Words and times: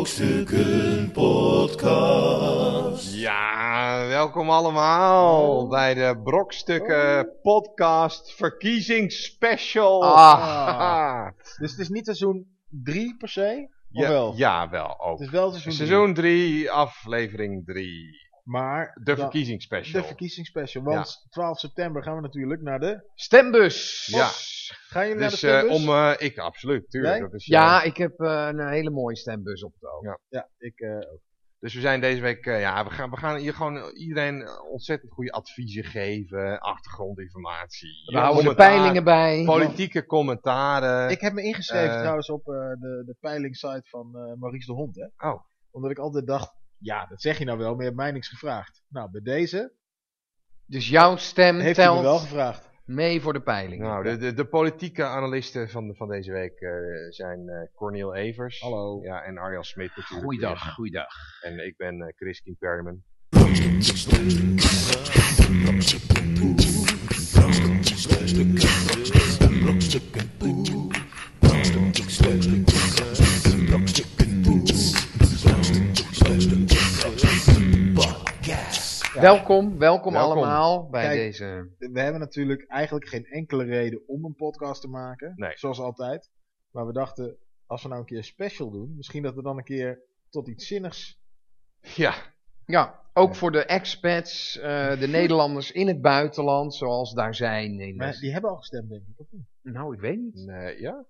Brokstukken 0.00 1.10
Podcast. 1.12 3.14
Ja, 3.14 4.06
welkom 4.06 4.50
allemaal 4.50 5.68
bij 5.68 5.94
de 5.94 6.20
Brokstukken 6.24 7.32
Podcast 7.42 8.32
Verkiezingsspecial. 8.32 10.04
Ah. 10.04 11.26
Dus 11.58 11.70
het 11.70 11.80
is 11.80 11.88
niet 11.88 12.04
seizoen 12.04 12.46
3 12.68 13.16
per 13.16 13.28
se? 13.28 13.68
Of 13.92 14.02
ja, 14.02 14.08
wel? 14.08 14.32
ja, 14.36 14.70
wel 14.70 15.00
ook. 15.00 15.18
Het 15.18 15.26
is 15.26 15.32
wel 15.32 15.50
seizoen 15.50 15.72
3. 15.72 15.86
Seizoen 15.86 16.14
3, 16.14 16.70
aflevering 16.70 17.66
3. 17.66 18.28
Maar 18.44 18.98
De 19.02 19.16
verkiezingsspecial. 19.16 20.00
de 20.00 20.06
verkiezingsspecial. 20.06 20.82
Want 20.82 21.26
12 21.30 21.58
september 21.58 22.02
gaan 22.02 22.14
we 22.14 22.20
natuurlijk 22.20 22.62
naar 22.62 22.80
de... 22.80 23.10
Stembus. 23.14 24.08
Ja. 24.10 24.28
Gaan 24.70 25.08
jullie 25.08 25.22
Dus 25.28 25.42
naar 25.42 25.50
de 25.52 25.56
eh, 25.58 25.62
stembus? 25.70 25.88
om, 25.88 25.94
eh, 25.94 26.14
ik 26.18 26.38
absoluut, 26.38 26.90
tuurlijk. 26.90 27.20
Dat 27.20 27.34
is, 27.34 27.42
eh, 27.48 27.48
Ja, 27.48 27.82
ik 27.82 27.96
heb 27.96 28.20
eh, 28.20 28.48
een 28.50 28.68
hele 28.68 28.90
mooie 28.90 29.16
stembus 29.16 29.64
op 29.64 29.72
het 29.80 29.90
oog. 29.90 30.02
Ja. 30.02 30.18
Ja, 30.28 30.48
ik 30.58 30.80
eh, 30.80 30.94
ook. 30.96 31.20
Dus 31.58 31.74
we 31.74 31.80
zijn 31.80 32.00
deze 32.00 32.20
week, 32.20 32.46
eh, 32.46 32.60
ja, 32.60 32.84
we 32.84 32.90
gaan, 32.90 33.10
we 33.10 33.16
gaan 33.16 33.36
hier 33.36 33.54
gewoon 33.54 33.90
iedereen 33.90 34.42
eh, 34.42 34.70
ontzettend 34.72 35.12
goede 35.12 35.32
adviezen 35.32 35.84
geven, 35.84 36.58
achtergrondinformatie. 36.60 37.88
We 38.06 38.18
houden 38.18 38.44
de 38.44 38.54
peilingen 38.54 39.04
bij. 39.04 39.42
Politieke 39.44 40.06
commentaren. 40.06 41.10
Ik 41.10 41.20
heb 41.20 41.32
me 41.32 41.42
ingeschreven 41.42 41.94
eh, 41.94 42.00
trouwens 42.00 42.30
op 42.30 42.48
eh, 42.48 42.54
de, 42.54 43.02
de 43.06 43.16
peilingssite 43.20 43.82
van 43.88 44.16
eh, 44.16 44.32
Maurice 44.38 44.66
de 44.66 44.72
Hond. 44.72 44.96
Hè? 44.96 45.28
Oh. 45.28 45.42
Omdat 45.70 45.90
ik 45.90 45.98
altijd 45.98 46.26
dacht, 46.26 46.52
ja, 46.78 47.06
dat 47.06 47.20
zeg 47.20 47.38
je 47.38 47.44
nou 47.44 47.58
wel, 47.58 47.68
maar 47.70 47.78
je 47.78 47.84
hebt 47.84 47.96
mij 47.96 48.10
niks 48.12 48.28
gevraagd. 48.28 48.82
Nou, 48.88 49.10
bij 49.10 49.20
deze 49.22 49.72
Dus 50.66 50.88
jouw 50.88 51.16
stem 51.16 51.58
heeft 51.58 51.76
hij 51.76 51.86
me 51.86 51.92
wel 51.92 52.02
telt 52.02 52.20
gevraagd. 52.20 52.69
Mee 52.90 53.20
voor 53.20 53.32
de 53.32 53.40
peiling. 53.40 53.82
Nou, 53.82 54.04
de, 54.04 54.16
de, 54.16 54.34
de 54.34 54.44
politieke 54.44 55.04
analisten 55.04 55.68
van, 55.68 55.94
van 55.96 56.08
deze 56.08 56.32
week 56.32 56.60
eh, 56.60 56.70
zijn 57.08 57.48
eh 57.48 57.68
Cornel 57.74 58.14
Evers. 58.14 58.60
Hallo. 58.60 59.00
Ja, 59.02 59.22
en 59.22 59.38
Arjan 59.38 59.64
Smit 59.64 59.96
natuurlijk. 59.96 60.22
Goeiedag, 60.22 60.74
goeiedag. 60.74 61.14
En 61.42 61.66
ik 61.66 61.76
ben 61.76 62.00
eh 62.00 62.12
Chris 62.16 62.42
Kim 62.42 62.56
Perryman. 62.58 63.02
Welkom, 79.14 79.78
welkom, 79.78 80.12
Welkom. 80.12 80.12
allemaal 80.12 80.88
bij 80.88 81.02
Kijk. 81.02 81.18
deze... 81.18 81.68
We 81.78 82.00
hebben 82.00 82.20
natuurlijk 82.20 82.64
eigenlijk 82.66 83.08
geen 83.08 83.24
enkele 83.26 83.64
reden 83.64 84.02
om 84.08 84.24
een 84.24 84.34
podcast 84.34 84.80
te 84.80 84.88
maken. 84.88 85.32
Nee. 85.36 85.52
Zoals 85.54 85.80
altijd. 85.80 86.30
Maar 86.70 86.86
we 86.86 86.92
dachten, 86.92 87.36
als 87.66 87.82
we 87.82 87.88
nou 87.88 88.00
een 88.00 88.06
keer 88.06 88.24
special 88.24 88.70
doen, 88.70 88.94
misschien 88.96 89.22
dat 89.22 89.34
we 89.34 89.42
dan 89.42 89.56
een 89.56 89.64
keer 89.64 90.00
tot 90.28 90.48
iets 90.48 90.66
zinnigs... 90.66 91.20
Ja, 91.80 92.14
Ja, 92.66 93.00
ook 93.14 93.34
voor 93.34 93.52
de 93.52 93.64
expats, 93.64 94.58
eh, 94.58 95.00
de 95.00 95.08
Nederlanders 95.08 95.72
in 95.72 95.86
het 95.88 96.00
buitenland, 96.00 96.74
zoals 96.74 97.14
daar 97.14 97.34
zijn. 97.34 97.80
in 97.80 97.96
Maar 97.96 98.18
die 98.20 98.32
hebben 98.32 98.50
al 98.50 98.56
gestemd, 98.56 98.88
denk 98.88 99.02
ik. 99.02 99.20
Of 99.20 99.26
niet? 99.30 99.46
Nou, 99.62 99.94
ik 99.94 100.00
weet 100.00 100.18
niet. 100.20 100.46
nee, 100.46 100.80
ja? 100.80 101.04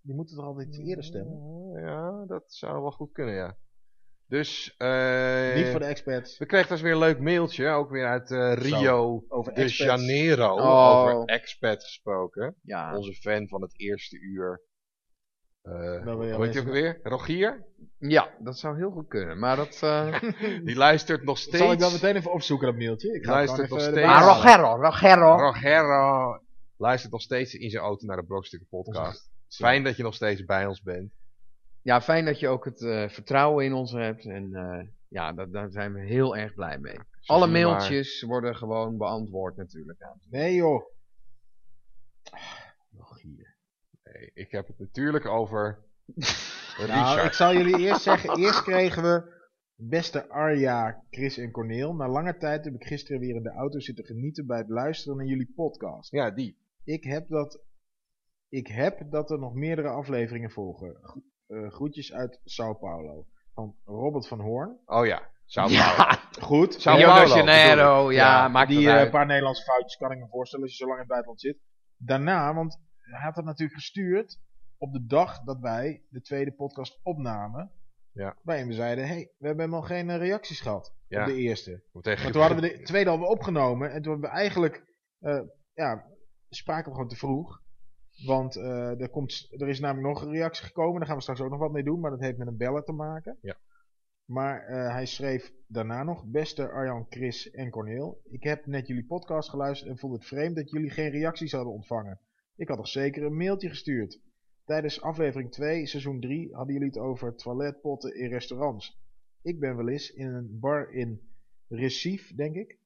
Die 0.00 0.14
moeten 0.14 0.36
toch 0.36 0.44
altijd 0.44 0.78
eerder 0.78 1.04
stemmen? 1.04 1.70
Ja, 1.80 2.24
dat 2.26 2.44
zou 2.46 2.80
wel 2.80 2.90
goed 2.90 3.12
kunnen, 3.12 3.34
ja. 3.34 3.56
Dus, 4.30 4.74
eh 4.76 5.54
Niet 5.54 5.66
voor 5.66 5.80
de 5.80 5.86
expats. 5.86 6.38
we 6.38 6.46
kregen 6.46 6.68
dus 6.68 6.80
weer 6.80 6.92
een 6.92 6.98
leuk 6.98 7.20
mailtje, 7.20 7.68
ook 7.68 7.90
weer 7.90 8.06
uit 8.06 8.30
eh, 8.30 8.52
Rio 8.54 9.24
Over 9.28 9.54
de 9.54 9.60
expats. 9.60 9.90
Janeiro. 9.90 10.54
Oh. 10.54 10.90
Over 10.90 11.24
expat 11.24 11.82
gesproken. 11.82 12.54
Ja, 12.62 12.96
Onze 12.96 13.14
fan 13.14 13.48
van 13.48 13.62
het 13.62 13.80
eerste 13.80 14.20
uur. 14.20 14.60
Eh 15.62 15.72
je 15.72 16.10
hoe 16.10 16.24
heet 16.24 16.34
alleen 16.34 16.58
ook 16.58 16.72
weer? 16.72 17.00
Rogier? 17.02 17.66
ja, 17.98 18.34
dat 18.38 18.58
zou 18.58 18.76
heel 18.76 18.90
goed 18.90 19.08
kunnen. 19.08 19.38
Maar 19.38 19.56
dat... 19.56 19.82
eh 19.82 20.20
Die 20.64 20.76
luistert 20.76 21.24
nog 21.24 21.38
steeds. 21.38 21.58
Zal 21.62 21.72
ik 21.72 21.78
dan 21.78 21.92
meteen 21.92 22.16
even 22.16 22.32
opzoeken, 22.32 22.66
dat 22.66 22.76
mailtje? 22.76 23.14
Ik 23.14 23.24
ga 23.24 23.30
Luistert 23.30 23.68
nog 23.70 23.78
even 23.78 23.92
steeds. 23.92 24.06
erbij 24.06 24.22
Ah. 24.22 24.26
Rogero, 24.26 24.82
Rogero. 24.82 25.36
Rogero 25.36 26.38
luistert 26.76 27.12
nog 27.12 27.22
steeds 27.22 27.54
in 27.54 27.70
zijn 27.70 27.82
auto 27.82 28.06
naar 28.06 28.16
de 28.16 28.24
Brokstukken 28.24 28.68
podcast. 28.68 29.30
Fijn 29.48 29.84
dat 29.84 29.96
je 29.96 30.02
nog 30.02 30.14
steeds 30.14 30.44
bij 30.44 30.66
ons 30.66 30.82
bent. 30.82 31.12
Ja, 31.82 32.00
fijn 32.00 32.24
dat 32.24 32.40
je 32.40 32.48
ook 32.48 32.64
het 32.64 32.82
eh, 32.82 33.08
vertrouwen 33.08 33.64
in 33.64 33.72
ons 33.72 33.92
hebt. 33.92 34.24
En 34.26 34.54
eh, 34.54 34.86
ja, 35.08 35.32
dat, 35.32 35.52
daar 35.52 35.70
zijn 35.70 35.92
we 35.92 36.00
heel 36.00 36.36
erg 36.36 36.54
blij 36.54 36.78
mee. 36.78 36.98
Zo 37.20 37.32
Alle 37.32 37.46
maar. 37.46 37.60
mailtjes 37.60 38.22
worden 38.22 38.56
gewoon 38.56 38.96
beantwoord 38.96 39.56
natuurlijk. 39.56 40.06
Nee 40.30 40.54
joh. 40.54 40.82
Rogier. 42.96 43.56
Nee, 44.04 44.30
ik 44.34 44.50
heb 44.50 44.66
het 44.66 44.78
natuurlijk 44.78 45.26
over 45.26 45.84
Nou, 46.86 47.20
ik 47.20 47.32
zal 47.32 47.52
jullie 47.52 47.78
eerst 47.78 48.02
zeggen. 48.02 48.38
Eerst 48.38 48.62
kregen 48.62 49.02
we 49.02 49.38
beste 49.74 50.28
Arja, 50.28 51.04
Chris 51.10 51.38
en 51.38 51.50
Corneel. 51.50 51.94
Na 51.94 52.08
lange 52.08 52.36
tijd 52.36 52.64
heb 52.64 52.74
ik 52.74 52.84
gisteren 52.84 53.20
weer 53.20 53.34
in 53.34 53.42
de 53.42 53.52
auto 53.52 53.80
zitten 53.80 54.04
genieten 54.04 54.46
bij 54.46 54.58
het 54.58 54.68
luisteren 54.68 55.16
naar 55.16 55.26
jullie 55.26 55.52
podcast. 55.54 56.10
Ja, 56.10 56.30
die. 56.30 56.58
Ik 56.84 57.04
heb 57.04 57.28
dat, 57.28 57.60
ik 58.48 58.66
heb 58.66 59.10
dat 59.10 59.30
er 59.30 59.38
nog 59.38 59.54
meerdere 59.54 59.88
afleveringen 59.88 60.50
volgen. 60.50 61.22
Eh, 61.50 61.70
groetjes 61.70 62.12
uit 62.12 62.40
Sao 62.44 62.74
Paulo. 62.74 63.26
Van 63.54 63.74
Robert 63.84 64.28
van 64.28 64.40
Hoorn. 64.40 64.78
Oh 64.86 65.06
ja, 65.06 65.30
Sao 65.46 65.68
Ja. 65.68 65.94
Paulo. 65.94 66.18
Goed. 66.48 66.74
Sao 66.74 66.96
Rio 66.96 67.06
Paulo, 67.06 67.24
de 67.24 67.34
Janeiro, 67.34 68.12
ja, 68.12 68.42
Ja, 68.42 68.48
maakt 68.48 68.68
die 68.68 68.90
eh, 68.90 69.10
paar 69.10 69.26
Nederlandse 69.26 69.62
foutjes 69.64 69.96
kan 69.96 70.10
ik 70.12 70.18
me 70.18 70.26
voorstellen 70.28 70.64
als 70.64 70.76
je 70.76 70.82
zo 70.84 70.84
lang 70.88 70.94
in 71.00 71.04
het 71.04 71.10
buitenland 71.10 71.40
zit. 71.40 71.58
Daarna, 71.96 72.54
want 72.54 72.78
hij 72.98 73.20
had 73.20 73.36
het 73.36 73.44
natuurlijk 73.44 73.78
gestuurd 73.78 74.38
op 74.78 74.92
de 74.92 75.06
dag 75.06 75.40
dat 75.40 75.58
wij 75.60 76.02
de 76.08 76.20
tweede 76.20 76.52
podcast 76.52 77.00
opnamen. 77.02 77.72
Ja. 78.12 78.36
Waarin 78.42 78.66
we 78.66 78.72
zeiden, 78.72 79.04
hé, 79.06 79.12
hey, 79.14 79.32
we 79.38 79.46
hebben 79.46 79.64
helemaal 79.64 79.86
geen 79.88 80.10
eh, 80.10 80.16
reacties 80.16 80.60
gehad 80.60 80.94
Ja. 81.08 81.20
op 81.20 81.26
de 81.26 81.34
eerste. 81.36 81.82
Maar 81.92 82.02
toen 82.30 82.40
hadden 82.40 82.60
we 82.60 82.68
de 82.76 82.82
tweede 82.82 83.10
alweer 83.10 83.28
opgenomen 83.28 83.90
en 83.92 84.02
toen 84.02 84.12
hebben 84.12 84.30
we 84.30 84.36
eigenlijk, 84.36 84.84
eh, 85.20 85.40
ja, 85.74 86.04
spraken 86.48 86.84
we 86.84 86.92
gewoon 86.94 87.08
te 87.08 87.16
vroeg. 87.16 87.59
Want 88.26 88.56
eh, 88.56 89.00
er, 89.00 89.08
komt, 89.08 89.48
er 89.50 89.68
is 89.68 89.80
namelijk 89.80 90.14
nog 90.14 90.22
een 90.22 90.32
reactie 90.32 90.64
gekomen, 90.64 90.98
daar 90.98 91.06
gaan 91.06 91.16
we 91.16 91.22
straks 91.22 91.40
ook 91.40 91.50
nog 91.50 91.58
wat 91.58 91.72
mee 91.72 91.82
doen, 91.82 92.00
maar 92.00 92.10
dat 92.10 92.20
heeft 92.20 92.38
met 92.38 92.46
een 92.46 92.56
beller 92.56 92.84
te 92.84 92.92
maken. 92.92 93.38
Ja. 93.40 93.56
Maar 94.24 94.66
eh, 94.66 94.92
hij 94.92 95.06
schreef 95.06 95.52
daarna 95.66 96.02
nog, 96.02 96.24
beste 96.24 96.70
Arjan, 96.70 97.06
Chris 97.08 97.50
en 97.50 97.70
Corneel, 97.70 98.20
ik 98.24 98.42
heb 98.42 98.66
net 98.66 98.86
jullie 98.86 99.06
podcast 99.06 99.48
geluisterd 99.48 99.90
en 99.90 99.98
vond 99.98 100.12
het 100.12 100.24
vreemd 100.24 100.56
dat 100.56 100.70
jullie 100.70 100.90
geen 100.90 101.10
reacties 101.10 101.52
hadden 101.52 101.72
ontvangen. 101.72 102.20
Ik 102.56 102.68
had 102.68 102.76
toch 102.76 102.88
zeker 102.88 103.22
een 103.22 103.36
mailtje 103.36 103.68
gestuurd. 103.68 104.20
Tijdens 104.64 105.00
aflevering 105.00 105.52
2, 105.52 105.86
seizoen 105.86 106.20
3, 106.20 106.54
hadden 106.54 106.74
jullie 106.74 106.88
het 106.88 106.98
over 106.98 107.34
toiletpotten 107.34 108.14
in 108.14 108.28
restaurants. 108.28 109.00
Ik 109.42 109.60
ben 109.60 109.76
wel 109.76 109.88
eens 109.88 110.10
in 110.10 110.26
een 110.26 110.58
bar 110.60 110.92
in 110.92 111.20
Recife, 111.68 112.34
denk 112.34 112.54
ik, 112.54 112.78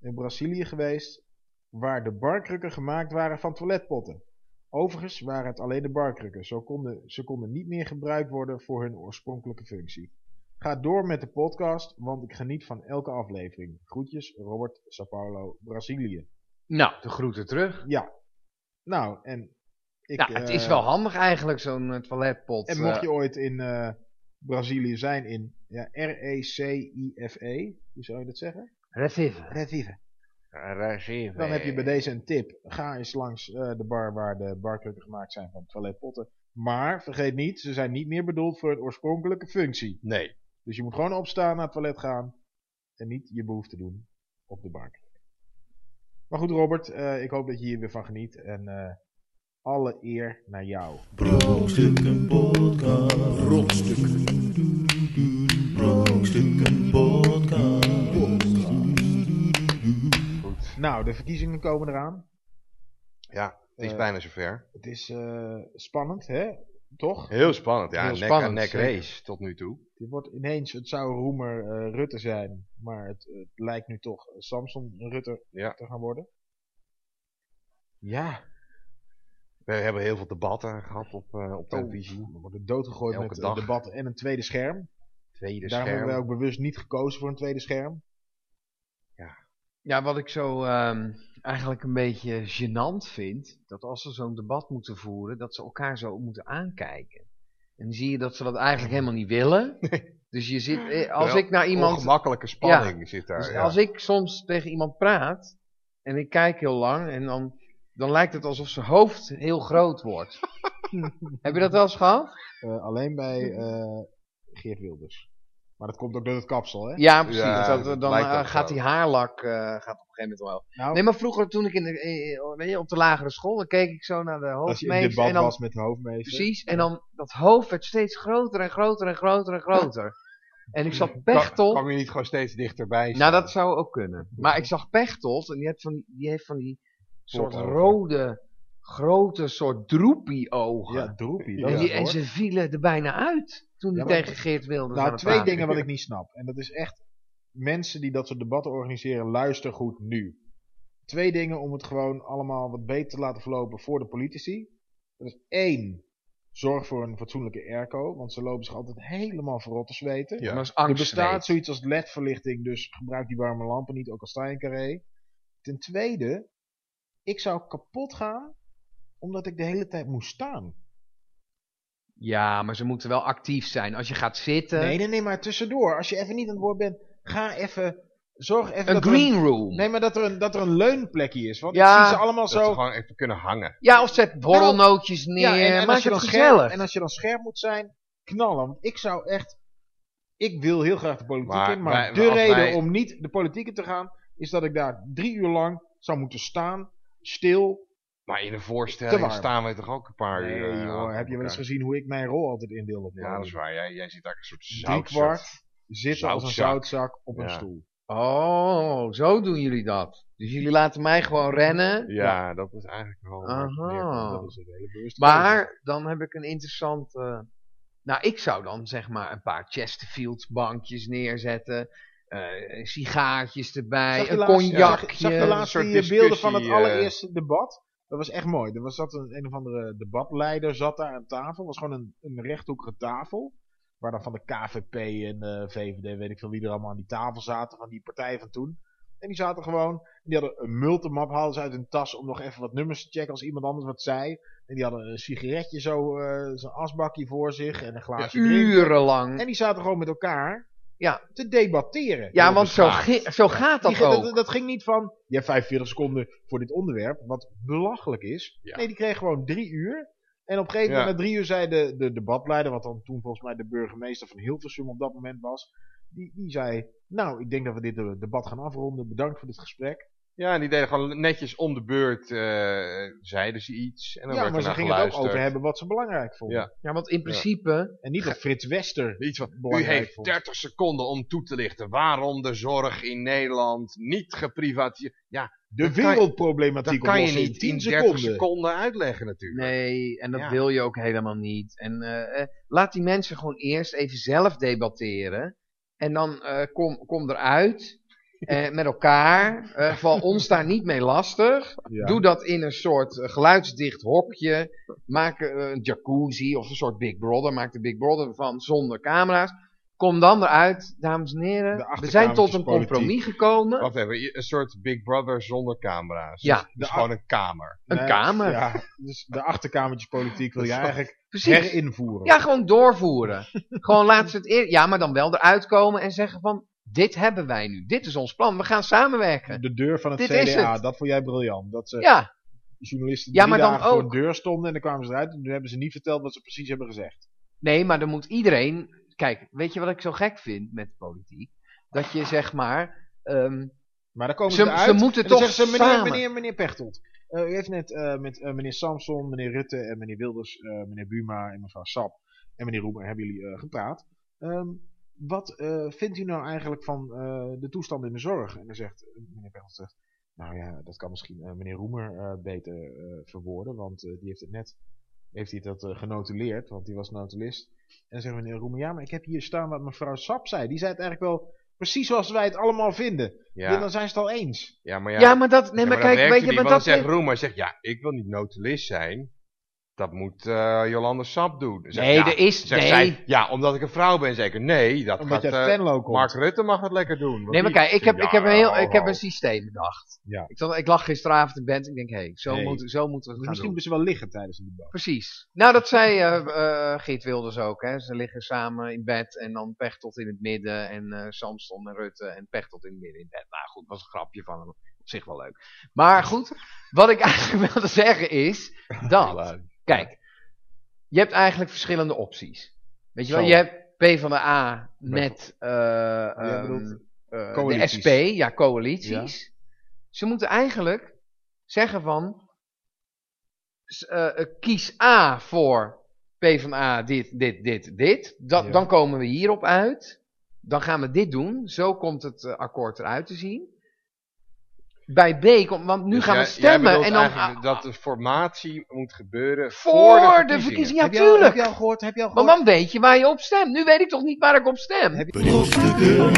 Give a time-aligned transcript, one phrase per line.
[0.00, 1.24] in Brazilië geweest,
[1.68, 4.22] waar de barkrukken gemaakt waren van toiletpotten.
[4.70, 8.82] Overigens waren het alleen de barkrukken, zo konden, ze konden niet meer gebruikt worden voor
[8.82, 10.12] hun oorspronkelijke functie.
[10.58, 13.78] Ga door met de podcast, want ik geniet van elke aflevering.
[13.84, 16.28] Groetjes, Robert, Sao Paulo, Brazilië.
[16.66, 17.84] Nou, de groeten terug.
[17.86, 18.12] Ja,
[18.88, 19.50] nou, en
[20.02, 20.28] ik...
[20.28, 22.68] ja, het is eh, wel handig eigenlijk, zo'n eh, toiletpot.
[22.68, 23.56] En mocht eh, je ooit in
[24.38, 28.72] Brazilië zijn, in ja, R-E-C-I-F-E, E, hoe zou je dat zeggen?
[28.90, 29.42] Recife.
[29.48, 29.98] Recife.
[31.36, 32.58] Dan heb je bij deze een tip.
[32.62, 36.28] Ga eens langs eh, de bar waar de barkrukken gemaakt zijn van toiletpotten.
[36.52, 39.98] Maar vergeet niet, ze zijn niet meer bedoeld voor het oorspronkelijke functie.
[40.02, 40.36] Nee.
[40.62, 42.34] Dus je moet gewoon opstaan, naar het toilet gaan
[42.96, 44.06] en niet je behoefte doen
[44.46, 45.00] op de bank.
[46.28, 48.94] Maar goed Robert, eh, ik hoop dat je hier weer van geniet en eh,
[49.62, 50.98] alle eer naar jou.
[51.14, 53.44] Brokstukken Podcast.
[53.44, 54.24] Brokstukken.
[55.74, 56.77] Brokstukken
[60.78, 62.28] Nou, de verkiezingen komen eraan.
[63.20, 64.66] Ja, het is Eh, bijna zover.
[64.72, 66.50] Het is eh, spannend, hè?
[66.96, 67.28] Toch?
[67.28, 67.92] Heel spannend.
[67.92, 68.94] Ja, heel nek spannend, aan nek zeker.
[68.94, 69.78] race tot nu toe.
[69.94, 74.24] Dit wordt ineens, het zou Roemer eh, Rutte zijn, maar het, het lijkt nu toch
[74.38, 75.74] Samson Rutte Ja.
[75.74, 76.26] te gaan worden.
[77.98, 78.44] Ja,
[79.64, 81.56] We hebben heel veel debatten gehad op, eh, Oh.
[81.58, 82.28] op televisie.
[82.32, 83.54] We worden doodgegooid Elke met dag.
[83.60, 84.88] debatten en een tweede scherm.
[85.32, 85.88] Tweede Daarom scherm.
[85.88, 88.02] hebben wij ook bewust niet gekozen voor een tweede scherm.
[89.88, 94.70] Ja, wat ik zo ehm, eigenlijk een beetje gênant vind, dat als ze zo'n debat
[94.70, 97.20] moeten voeren, dat ze elkaar zo moeten aankijken.
[97.76, 99.76] En dan zie je dat ze dat eigenlijk helemaal niet willen.
[100.30, 103.38] Dus je zit, eh, als Wel, ik naar iemand, Ongemakkelijke spanning zit daar.
[103.38, 103.62] dus ja.
[103.62, 105.56] als ik soms tegen iemand praat
[106.02, 107.58] en ik kijk heel lang en dan,
[107.92, 110.40] dan lijkt het alsof zijn hoofd heel groot wordt.
[111.42, 112.30] Heb je dat wel eens gehad?
[112.60, 114.00] Eh, alleen bij eh,
[114.52, 115.30] Geert Wilders.
[115.78, 116.94] Maar dat komt ook door het kapsel, hè?
[116.96, 117.42] Ja, precies.
[117.42, 120.64] Ja, dat, dat dan eh, gaat die haarlak eh, gaat op een gegeven moment wel.
[120.70, 123.56] Nou, Nee, maar vroeger toen ik in de, eh, weet je, op de lagere school,
[123.56, 125.08] dan keek ik zo naar de als je in hoofdmeester.
[125.08, 126.22] debat En dan, was met de hoofdmeester.
[126.22, 130.14] precies, en dan dat hoofd werd steeds groter en groter en groter en groter.
[130.70, 131.74] En ik zag Pechtold.
[131.74, 134.28] kan je niet gewoon steeds dichterbij Nou, dat zou ook kunnen.
[134.36, 136.78] Maar ik zag Pechtold en die, heeft van die, heeft van die
[137.24, 138.42] soort rode,
[138.80, 140.94] grote soort droepie ogen.
[140.94, 141.60] Ja, droepie.
[141.60, 145.06] Dat en, die, ze vielen er bijna uit toen hij Ja, tegen Geert Wilders aan
[145.06, 146.34] Nou, twee praten dingen wat ik niet snap.
[146.34, 147.04] En dat is echt,
[147.50, 150.38] mensen die dat soort debatten organiseren, luister goed nu.
[151.04, 154.68] Twee dingen om het gewoon allemaal wat beter te laten verlopen voor de politici.
[155.16, 156.04] Dat is één,
[156.50, 160.42] zorg voor een fatsoenlijke airco, want ze lopen zich altijd helemaal verrot te zweten.
[160.42, 160.64] Ja.
[160.74, 164.52] Er bestaat zoiets als ledverlichting, dus gebruik die warme lampen niet, ook al sta je
[164.52, 165.02] in carré.
[165.60, 166.48] Ten tweede,
[167.22, 168.56] ik zou kapot gaan
[169.18, 170.74] omdat ik de hele tijd moest staan.
[172.18, 173.94] Ja, maar ze moeten wel actief zijn.
[173.94, 175.96] Als je gaat zitten, Nee, nee, nee, maar tussendoor.
[175.96, 177.96] Als je even niet aan het woord bent, ga even,
[178.34, 179.74] zorg even een dat er een- green room.
[179.74, 181.60] Nee, maar dat er een, dat er een leunplekje is.
[181.60, 182.72] Want Ja, ik zie ze allemaal Dat ze zo.
[182.74, 183.76] gewoon even kunnen hangen.
[183.80, 185.38] Ja, of zet borrelnootjes neer.
[185.40, 186.54] Ja, en, en, maak als je het dan gezellig.
[186.58, 187.94] scherp, en als je dan scherp moet zijn,
[188.24, 188.66] knallen.
[188.66, 189.56] Want ik zou echt.
[190.36, 191.82] Ik wil heel graag de politiek Maar in.
[191.82, 194.10] Maar wij- de reden wij- om niet de politiek in te gaan.
[194.36, 196.90] Is dat ik daar drie uur lang zou moeten staan.
[197.20, 197.86] Stil.
[198.28, 200.70] Maar in een Te voorstelling staan we toch ook een paar Nee, uur.
[200.72, 203.36] eh, joh, heb je wel eens gezien hoe ik mijn rol altijd indeel op Ja,
[203.36, 203.74] dat is waar.
[203.74, 205.04] Jij, jij ziet daar een soort zoutzak.
[205.04, 207.20] kwart zitten als een Zoutzak.
[207.24, 207.54] op een Ja.
[207.54, 207.84] stoel.
[208.06, 210.26] Oh, zo doen jullie dat.
[210.36, 212.14] Dus jullie laten mij gewoon rennen.
[212.14, 213.48] Ja, dat is eigenlijk wel...
[213.48, 214.30] Aha.
[214.30, 215.38] Dat is een hele bewuste keuze.
[215.40, 217.14] Maar dan heb ik een interessant.
[217.16, 217.38] eh,
[218.02, 221.88] nou, ik zou dan zeg maar een paar Chesterfield bankjes neerzetten.
[222.28, 225.16] eh, sigaartjes erbij, Zag je een laatst- cognacje.
[225.16, 227.86] Zag je een laatst soort die beelden van het allereerste debat?
[228.08, 228.72] Dat was echt mooi.
[228.72, 231.66] Er was zat een, een of andere debatleider zat daar aan tafel.
[231.66, 233.52] Het was gewoon een, een rechthoekige tafel.
[233.98, 236.96] Waar dan van de KVP en de VVD, weet ik veel wie er allemaal aan
[236.96, 237.78] die tafel zaten.
[237.78, 238.78] Van die partijen van toen.
[239.18, 239.92] En die zaten gewoon.
[239.92, 243.02] en Die hadden een multimap, haalden ze uit hun tas om nog even wat nummers
[243.02, 244.38] te checken als iemand anders wat zei.
[244.66, 248.38] En die hadden een sigaretje zo, eh, zo'n asbakje voor zich en een glaasje.
[248.38, 249.40] Urenlang.
[249.40, 251.28] En die zaten gewoon met elkaar Ja.
[251.32, 252.28] te debatteren.
[252.32, 252.90] Ja, want zo,
[253.30, 254.22] zo gaat dat Die ook.
[254.22, 258.58] dat, dat ging niet van, je hebt 45 seconden voor dit onderwerp, wat belachelijk is.
[258.62, 258.76] Ja.
[258.76, 260.08] Nee, die kreeg gewoon drie uur.
[260.44, 260.98] En op een gegeven Ja.
[260.98, 264.28] moment, na drie uur, zei de, de debatleider, wat dan toen volgens mij de burgemeester
[264.28, 265.70] van Hilversum op dat moment was,
[266.08, 269.48] die, die zei, nou, ik denk dat we dit eh, debat gaan afronden, bedankt voor
[269.48, 270.08] dit gesprek.
[270.38, 274.16] Ja, en die deden gewoon netjes om de beurt, eh, zeiden ze iets.
[274.16, 276.58] En dan ja, werd maar ze gingen het ook over hebben wat ze belangrijk vonden.
[276.58, 276.72] Ja.
[276.80, 277.98] Ja, want in principe.
[278.00, 280.26] En niet dat Frits Wester Iets van, u heeft vond.
[280.26, 285.24] 30 seconden om toe te lichten waarom de zorg in Nederland niet geprivatiseerd...
[285.28, 288.20] Ja, de dat kan je- wereldproblematiek dat kan je in niet 10 in 30 seconden.
[288.32, 289.60] seconden uitleggen natuurlijk.
[289.60, 290.50] Nee, en dat Ja.
[290.50, 291.78] wil je ook helemaal niet.
[291.80, 295.56] En eh, eh, laat die mensen gewoon eerst even zelf debatteren.
[295.96, 298.00] En dan eh, kom, kom eruit
[298.38, 299.72] eh, met elkaar.
[299.74, 301.74] Eh, val ons daar niet mee lastig.
[301.90, 302.06] Ja.
[302.06, 304.70] Doe dat in een soort eh, geluidsdicht hokje.
[305.06, 307.52] Maak eh, een jacuzzi of een soort Big Brother.
[307.52, 309.50] Maak de Big Brother van zonder camera's.
[309.96, 311.86] Kom dan eruit, dames en heren.
[312.00, 313.80] We zijn tot een compromis gekomen.
[313.80, 316.42] Wacht even, een soort Big Brother zonder camera's.
[316.42, 316.56] Ja.
[316.56, 317.80] Dus, dus gewoon een kamer.
[317.86, 318.50] Een Nee, kamer.
[318.50, 321.70] Ja, dus de achterkamertjespolitiek wil je eigenlijk Precies.
[321.70, 322.26] herinvoeren.
[322.26, 323.44] Ja, gewoon doorvoeren.
[323.70, 324.70] gewoon laten ze het eer...
[324.70, 326.64] Ja, maar dan wel eruit komen en zeggen van...
[326.92, 327.86] Dit hebben wij nu.
[327.86, 328.56] Dit is ons plan.
[328.56, 329.60] We gaan samenwerken.
[329.60, 330.82] De deur van het Dit CDA, het.
[330.82, 331.72] dat vond jij briljant.
[331.72, 332.36] Dat ze Ja,
[332.78, 335.32] journalisten Ja, drie maar dan dagen voor de deur stonden en dan kwamen ze eruit
[335.32, 337.28] en toen hebben ze niet verteld wat ze precies hebben gezegd.
[337.58, 338.96] nee, maar dan moet iedereen...
[339.16, 341.50] Kijk, weet je wat ik zo gek vind met politiek?
[341.90, 343.10] Dat je zeg maar...
[343.22, 343.66] ehm,
[344.12, 346.12] Maar dan komen Ze- ze, eruit ze moeten en dan toch zeggen ze, meneer, samen.
[346.12, 347.00] meneer, meneer Pechtold.
[347.28, 351.06] eh, u heeft net eh, met eh, meneer Samson, meneer Rutte en meneer Wilders, meneer
[351.06, 352.12] Buma en mevrouw Sap
[352.56, 354.06] en meneer Roemer hebben jullie gepraat.
[354.38, 354.68] Ehm,
[355.18, 358.56] wat eh, vindt u nou eigenlijk van eh, de toestand in de zorg?
[358.56, 359.96] En dan zegt eh, meneer Pechtold, zegt,
[360.34, 364.28] nou ja, dat kan misschien eh, meneer Roemer eh, beter eh, verwoorden, want eh, die
[364.28, 364.76] heeft het net,
[365.32, 367.68] heeft hij dat eh, genotuleerd, want die was notulist.
[367.88, 370.68] En dan zegt meneer Roemer, ja, maar ik heb hier staan wat mevrouw Sap zei.
[370.68, 373.32] Die zei het eigenlijk wel precies zoals wij het allemaal vinden.
[373.52, 373.72] Ja.
[373.72, 374.80] Ja, dan zijn ze het al eens.
[374.82, 375.34] ja maar ja, ja.
[375.34, 375.72] maar dat...
[375.72, 376.46] Nee, Ja, maar kijk, weet je...
[376.46, 379.30] Maar dat dan zegt Roemer, zegt, ja, ik wil niet notulist zijn.
[379.98, 381.80] Dat moet eh, Jolande Sap doen.
[381.88, 382.80] Nee, ja, er is- nee.
[382.80, 384.60] zij, ja, omdat ik een vrouw ben zeker.
[384.60, 386.16] Nee, dat Omdat gaat, eh, Venlo komt.
[386.16, 387.44] Mark Rutte mag het lekker doen.
[387.50, 390.20] Nee, maar kijk, ik heb, Ja, ik heb, een, heel, ik heb een systeem bedacht.
[390.22, 390.44] Ja.
[390.46, 392.64] Ik, ik lag gisteravond in bed en ik denk, hé, hey, zo, Nee.
[392.64, 394.90] moet, zo moeten we het gaan Misschien moeten ze wel liggen tijdens een debat.
[394.90, 395.48] Precies.
[395.52, 396.36] Nou, dat zei eh
[396.92, 397.82] eh, Geert Wilders ook.
[397.82, 397.98] Hè.
[398.00, 401.94] Ze liggen samen in bed en dan Pechtold in het midden en eh Samson en
[401.94, 403.46] Rutte en Pechtold in het midden in bed.
[403.50, 404.68] Nou goed, was een grapje van hem.
[404.68, 405.88] Op zich wel leuk.
[405.92, 406.52] Maar goed,
[406.90, 408.72] wat ik eigenlijk wilde zeggen is
[409.08, 410.18] dat, kijk,
[411.08, 412.74] je hebt eigenlijk verschillende opties.
[413.12, 413.48] Weet je wel, Zo.
[413.48, 416.98] je hebt P van de A met bedoelt
[417.30, 417.86] de.
[417.92, 419.52] SP, ja, coalities.
[420.10, 421.14] Ze moeten eigenlijk
[421.64, 422.48] zeggen van,
[424.08, 425.98] eh, eh, kies A voor
[426.38, 428.34] PvdA dit, dit, dit, dit.
[428.38, 428.70] Dat, Ja.
[428.70, 430.20] Dan komen we hierop uit.
[430.60, 431.68] Dan gaan we dit doen.
[431.68, 433.76] Zo komt het eh, akkoord eruit te zien.
[435.10, 438.84] Bij B komt, want nu Dus gaan jij- we stemmen en dan dat de formatie
[438.88, 441.02] moet gebeuren voor, voor, de de verkiezingen.
[441.02, 441.54] Heb Ja, je, al, heb tuurlijk.
[441.64, 442.00] je al gehoord?
[442.00, 443.72] Heb je al Maar dan weet je waar je op stemt.
[443.72, 445.14] Nu weet ik toch niet waar ik op stem.
[445.14, 446.32] Heb Brokstukken,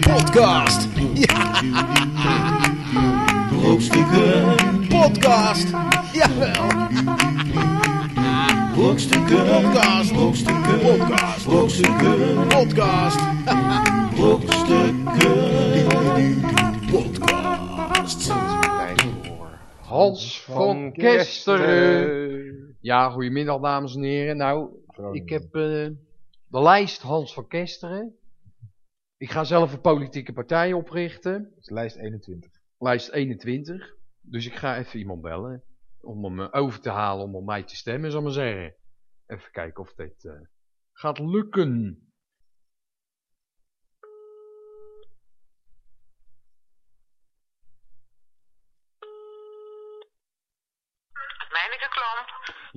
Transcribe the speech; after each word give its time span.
Podcast. 0.00 0.88
brokstukken, 3.50 4.56
Podcast. 4.88 5.66
Jawel. 6.12 6.66
brokstukken, 8.74 9.46
Podcast. 9.46 10.12
brokstukken, 10.12 10.78
Podcast. 10.80 11.44
brokstukken, 11.44 12.46
Podcast. 12.48 13.18
brokstukken. 14.14 15.57
Hans 19.80 20.42
van 20.42 20.92
Kesteren. 20.92 22.76
Ja, 22.80 23.10
goedemiddag 23.10 23.60
dames 23.60 23.94
en 23.94 24.02
heren. 24.02 24.36
Nou, 24.36 24.70
ik 25.12 25.28
heb 25.28 25.42
eh, 25.42 25.50
de 25.50 26.62
lijst 26.62 27.02
Hans 27.02 27.34
van 27.34 27.48
Kesteren. 27.48 28.16
Ik 29.16 29.30
ga 29.30 29.44
zelf 29.44 29.72
een 29.72 29.80
politieke 29.80 30.32
partij 30.32 30.72
oprichten. 30.72 31.42
Dat 31.42 31.58
is 31.58 31.70
lijst 31.70 31.96
21. 31.96 32.50
Lijst 32.78 33.10
21. 33.10 33.94
Dus 34.20 34.46
ik 34.46 34.54
ga 34.54 34.78
even 34.78 34.98
iemand 34.98 35.20
bellen. 35.20 35.62
Om 36.00 36.24
hem 36.24 36.40
eh, 36.40 36.48
over 36.62 36.80
te 36.80 36.90
halen 36.90 37.24
om 37.24 37.36
op 37.36 37.44
mij 37.44 37.62
te 37.62 37.76
stemmen, 37.76 38.10
zal 38.10 38.18
ik 38.18 38.24
maar 38.24 38.34
zeggen. 38.34 38.74
Even 39.26 39.50
kijken 39.50 39.82
of 39.82 39.94
dit 39.94 40.24
eh, 40.24 40.32
gaat 40.92 41.18
lukken. 41.18 42.02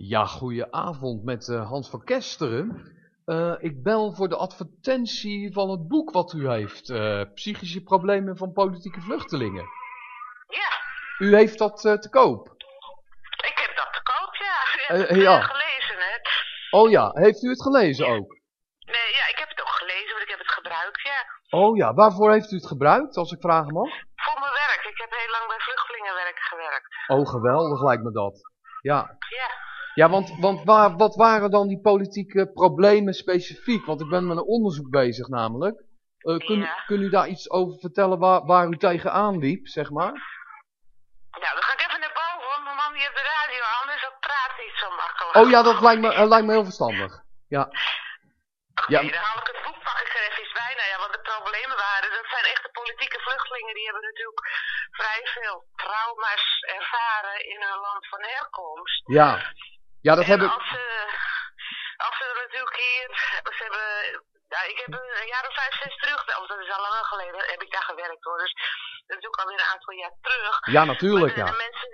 Ja, 0.03 0.25
goedenavond 0.25 1.23
met 1.23 1.47
eh, 1.49 1.67
Hans 1.69 1.89
van 1.89 2.03
Kesteren. 2.03 2.91
Eh, 3.25 3.53
ik 3.59 3.83
bel 3.83 4.13
voor 4.13 4.29
de 4.29 4.35
advertentie 4.37 5.53
van 5.53 5.69
het 5.69 5.87
boek 5.87 6.11
wat 6.11 6.33
u 6.33 6.49
heeft. 6.49 6.89
eh, 6.89 7.21
Psychische 7.33 7.81
problemen 7.83 8.37
van 8.37 8.51
politieke 8.53 9.01
vluchtelingen. 9.01 9.65
Ja, 10.47 10.69
U 11.17 11.35
heeft 11.35 11.57
dat 11.57 11.81
te 11.81 12.07
koop. 12.09 12.47
ik 13.51 13.57
heb 13.65 13.75
dat 13.75 13.93
te 13.93 14.01
koop, 14.11 14.35
ja. 14.35 14.55
U 14.77 14.93
Eh, 14.93 14.97
hebt 14.97 15.09
het 15.09 15.21
ja. 15.21 15.41
gelezen, 15.41 15.95
hè? 15.97 16.17
Oh 16.79 16.89
ja, 16.89 17.09
heeft 17.13 17.43
u 17.43 17.49
het 17.49 17.61
gelezen 17.61 18.07
ook? 18.07 18.29
Nee, 18.95 19.09
ja, 19.19 19.25
ik 19.33 19.37
heb 19.39 19.49
het 19.49 19.61
ook 19.61 19.69
gelezen, 19.81 20.09
want 20.11 20.21
ik 20.21 20.29
heb 20.29 20.39
het 20.39 20.51
gebruikt, 20.51 21.01
ja. 21.01 21.19
Oh 21.59 21.75
ja, 21.77 21.93
waarvoor 21.93 22.31
heeft 22.31 22.51
u 22.51 22.55
het 22.55 22.67
gebruikt, 22.67 23.15
als 23.17 23.31
ik 23.31 23.41
vragen 23.41 23.73
mag? 23.73 23.89
Voor 24.15 24.39
mijn 24.39 24.53
werk. 24.65 24.81
Ik 24.91 24.97
heb 24.97 25.11
heel 25.11 25.31
lang 25.31 25.47
bij 25.47 25.59
vluchtelingenwerk 25.59 26.39
gewerkt. 26.39 26.89
Oh, 27.07 27.27
geweldig 27.29 27.81
lijkt 27.83 28.03
me 28.03 28.11
dat. 28.11 28.35
Ja, 28.81 29.17
Ja. 29.29 29.50
Ja 29.93 30.09
want, 30.09 30.39
want 30.39 30.63
waar, 30.63 30.95
wat 30.97 31.15
waren 31.15 31.51
dan 31.51 31.67
die 31.67 31.81
politieke 31.81 32.51
problemen 32.53 33.13
specifiek? 33.13 33.85
Want 33.85 34.01
ik 34.01 34.09
ben 34.09 34.27
met 34.27 34.37
een 34.37 34.43
onderzoek 34.43 34.89
bezig 34.89 35.27
namelijk. 35.27 35.83
Eh 36.17 36.37
kun, 36.37 36.59
Ja. 36.59 36.83
kun 36.85 37.01
u 37.01 37.09
daar 37.09 37.27
iets 37.27 37.49
over 37.49 37.79
vertellen 37.79 38.19
waar, 38.19 38.45
waar 38.45 38.67
u 38.67 38.77
tegenaan 38.77 39.37
liep, 39.37 39.67
zeg 39.67 39.89
maar? 39.89 40.11
Nou, 41.43 41.53
dan 41.57 41.63
ga 41.67 41.73
ik 41.73 41.81
even 41.87 41.99
naar 41.99 42.17
boven, 42.23 42.47
want 42.53 42.63
mijn 42.63 42.75
man 42.75 42.91
die 42.93 43.01
heeft 43.01 43.15
de 43.21 43.27
radio 43.39 43.61
aan, 43.75 43.87
dus 43.91 44.01
dat 44.07 44.17
praat 44.27 44.53
niet 44.63 44.75
zo 44.83 44.87
makkelijk. 45.03 45.35
Oh 45.39 45.47
ja, 45.53 45.59
dat 45.69 45.81
lijkt 45.81 46.01
me, 46.01 46.09
eh, 46.13 46.27
lijkt 46.33 46.45
me 46.47 46.51
heel 46.57 46.69
verstandig. 46.71 47.11
Ja, 47.55 47.63
ja. 48.93 48.99
dan 49.01 49.13
haal 49.27 49.39
ik 49.43 49.49
het 49.53 49.61
boek, 49.65 49.79
pak 49.87 49.97
ik 50.05 50.11
er 50.17 50.23
even 50.27 50.41
eens 50.43 50.55
bij. 50.61 50.73
Nou 50.79 50.87
ja, 50.93 50.97
wat 51.05 51.13
de 51.17 51.23
problemen 51.31 51.77
waren, 51.87 52.09
dat 52.17 52.27
zijn 52.35 52.45
echte 52.53 52.69
politieke 52.79 53.19
vluchtelingen. 53.25 53.73
Die 53.77 53.87
hebben 53.87 54.05
natuurlijk 54.09 54.41
vrij 54.99 55.21
veel 55.35 55.57
trauma's 55.83 56.45
ervaren 56.77 57.37
in 57.53 57.59
hun 57.67 57.79
land 57.87 58.03
van 58.13 58.21
herkomst. 58.33 59.01
ja. 59.19 59.29
Ja, 60.07 60.15
dat 60.15 60.23
en 60.25 60.29
heb 60.31 60.41
ik... 60.41 60.51
als 60.57 60.67
ze, 60.75 60.83
als 62.07 62.15
ze 62.17 62.25
natuurlijk 62.43 62.75
hier, 62.85 63.07
ze 63.57 63.61
hebben, 63.67 63.87
nou, 64.53 64.63
ik 64.73 64.77
heb 64.83 64.91
een 64.99 65.27
jaar 65.33 65.45
of 65.49 65.53
vijf, 65.61 65.73
zes 65.83 65.95
terug, 66.03 66.19
of 66.41 66.47
dat 66.47 66.59
is 66.65 66.71
al 66.75 66.81
langer 66.87 67.05
geleden, 67.13 67.39
heb 67.53 67.61
ik 67.65 67.71
daar 67.71 67.87
gewerkt 67.91 68.23
hoor, 68.27 68.37
dus 68.37 68.53
dat 69.07 69.17
is 69.17 69.23
natuurlijk 69.23 69.41
alweer 69.43 69.59
een 69.59 69.73
aantal 69.73 69.93
jaar 70.01 70.15
terug. 70.21 70.55
Ja, 70.75 70.83
natuurlijk, 70.93 71.33
de, 71.35 71.39
ja. 71.43 71.45
de 71.51 71.61
mensen, 71.67 71.89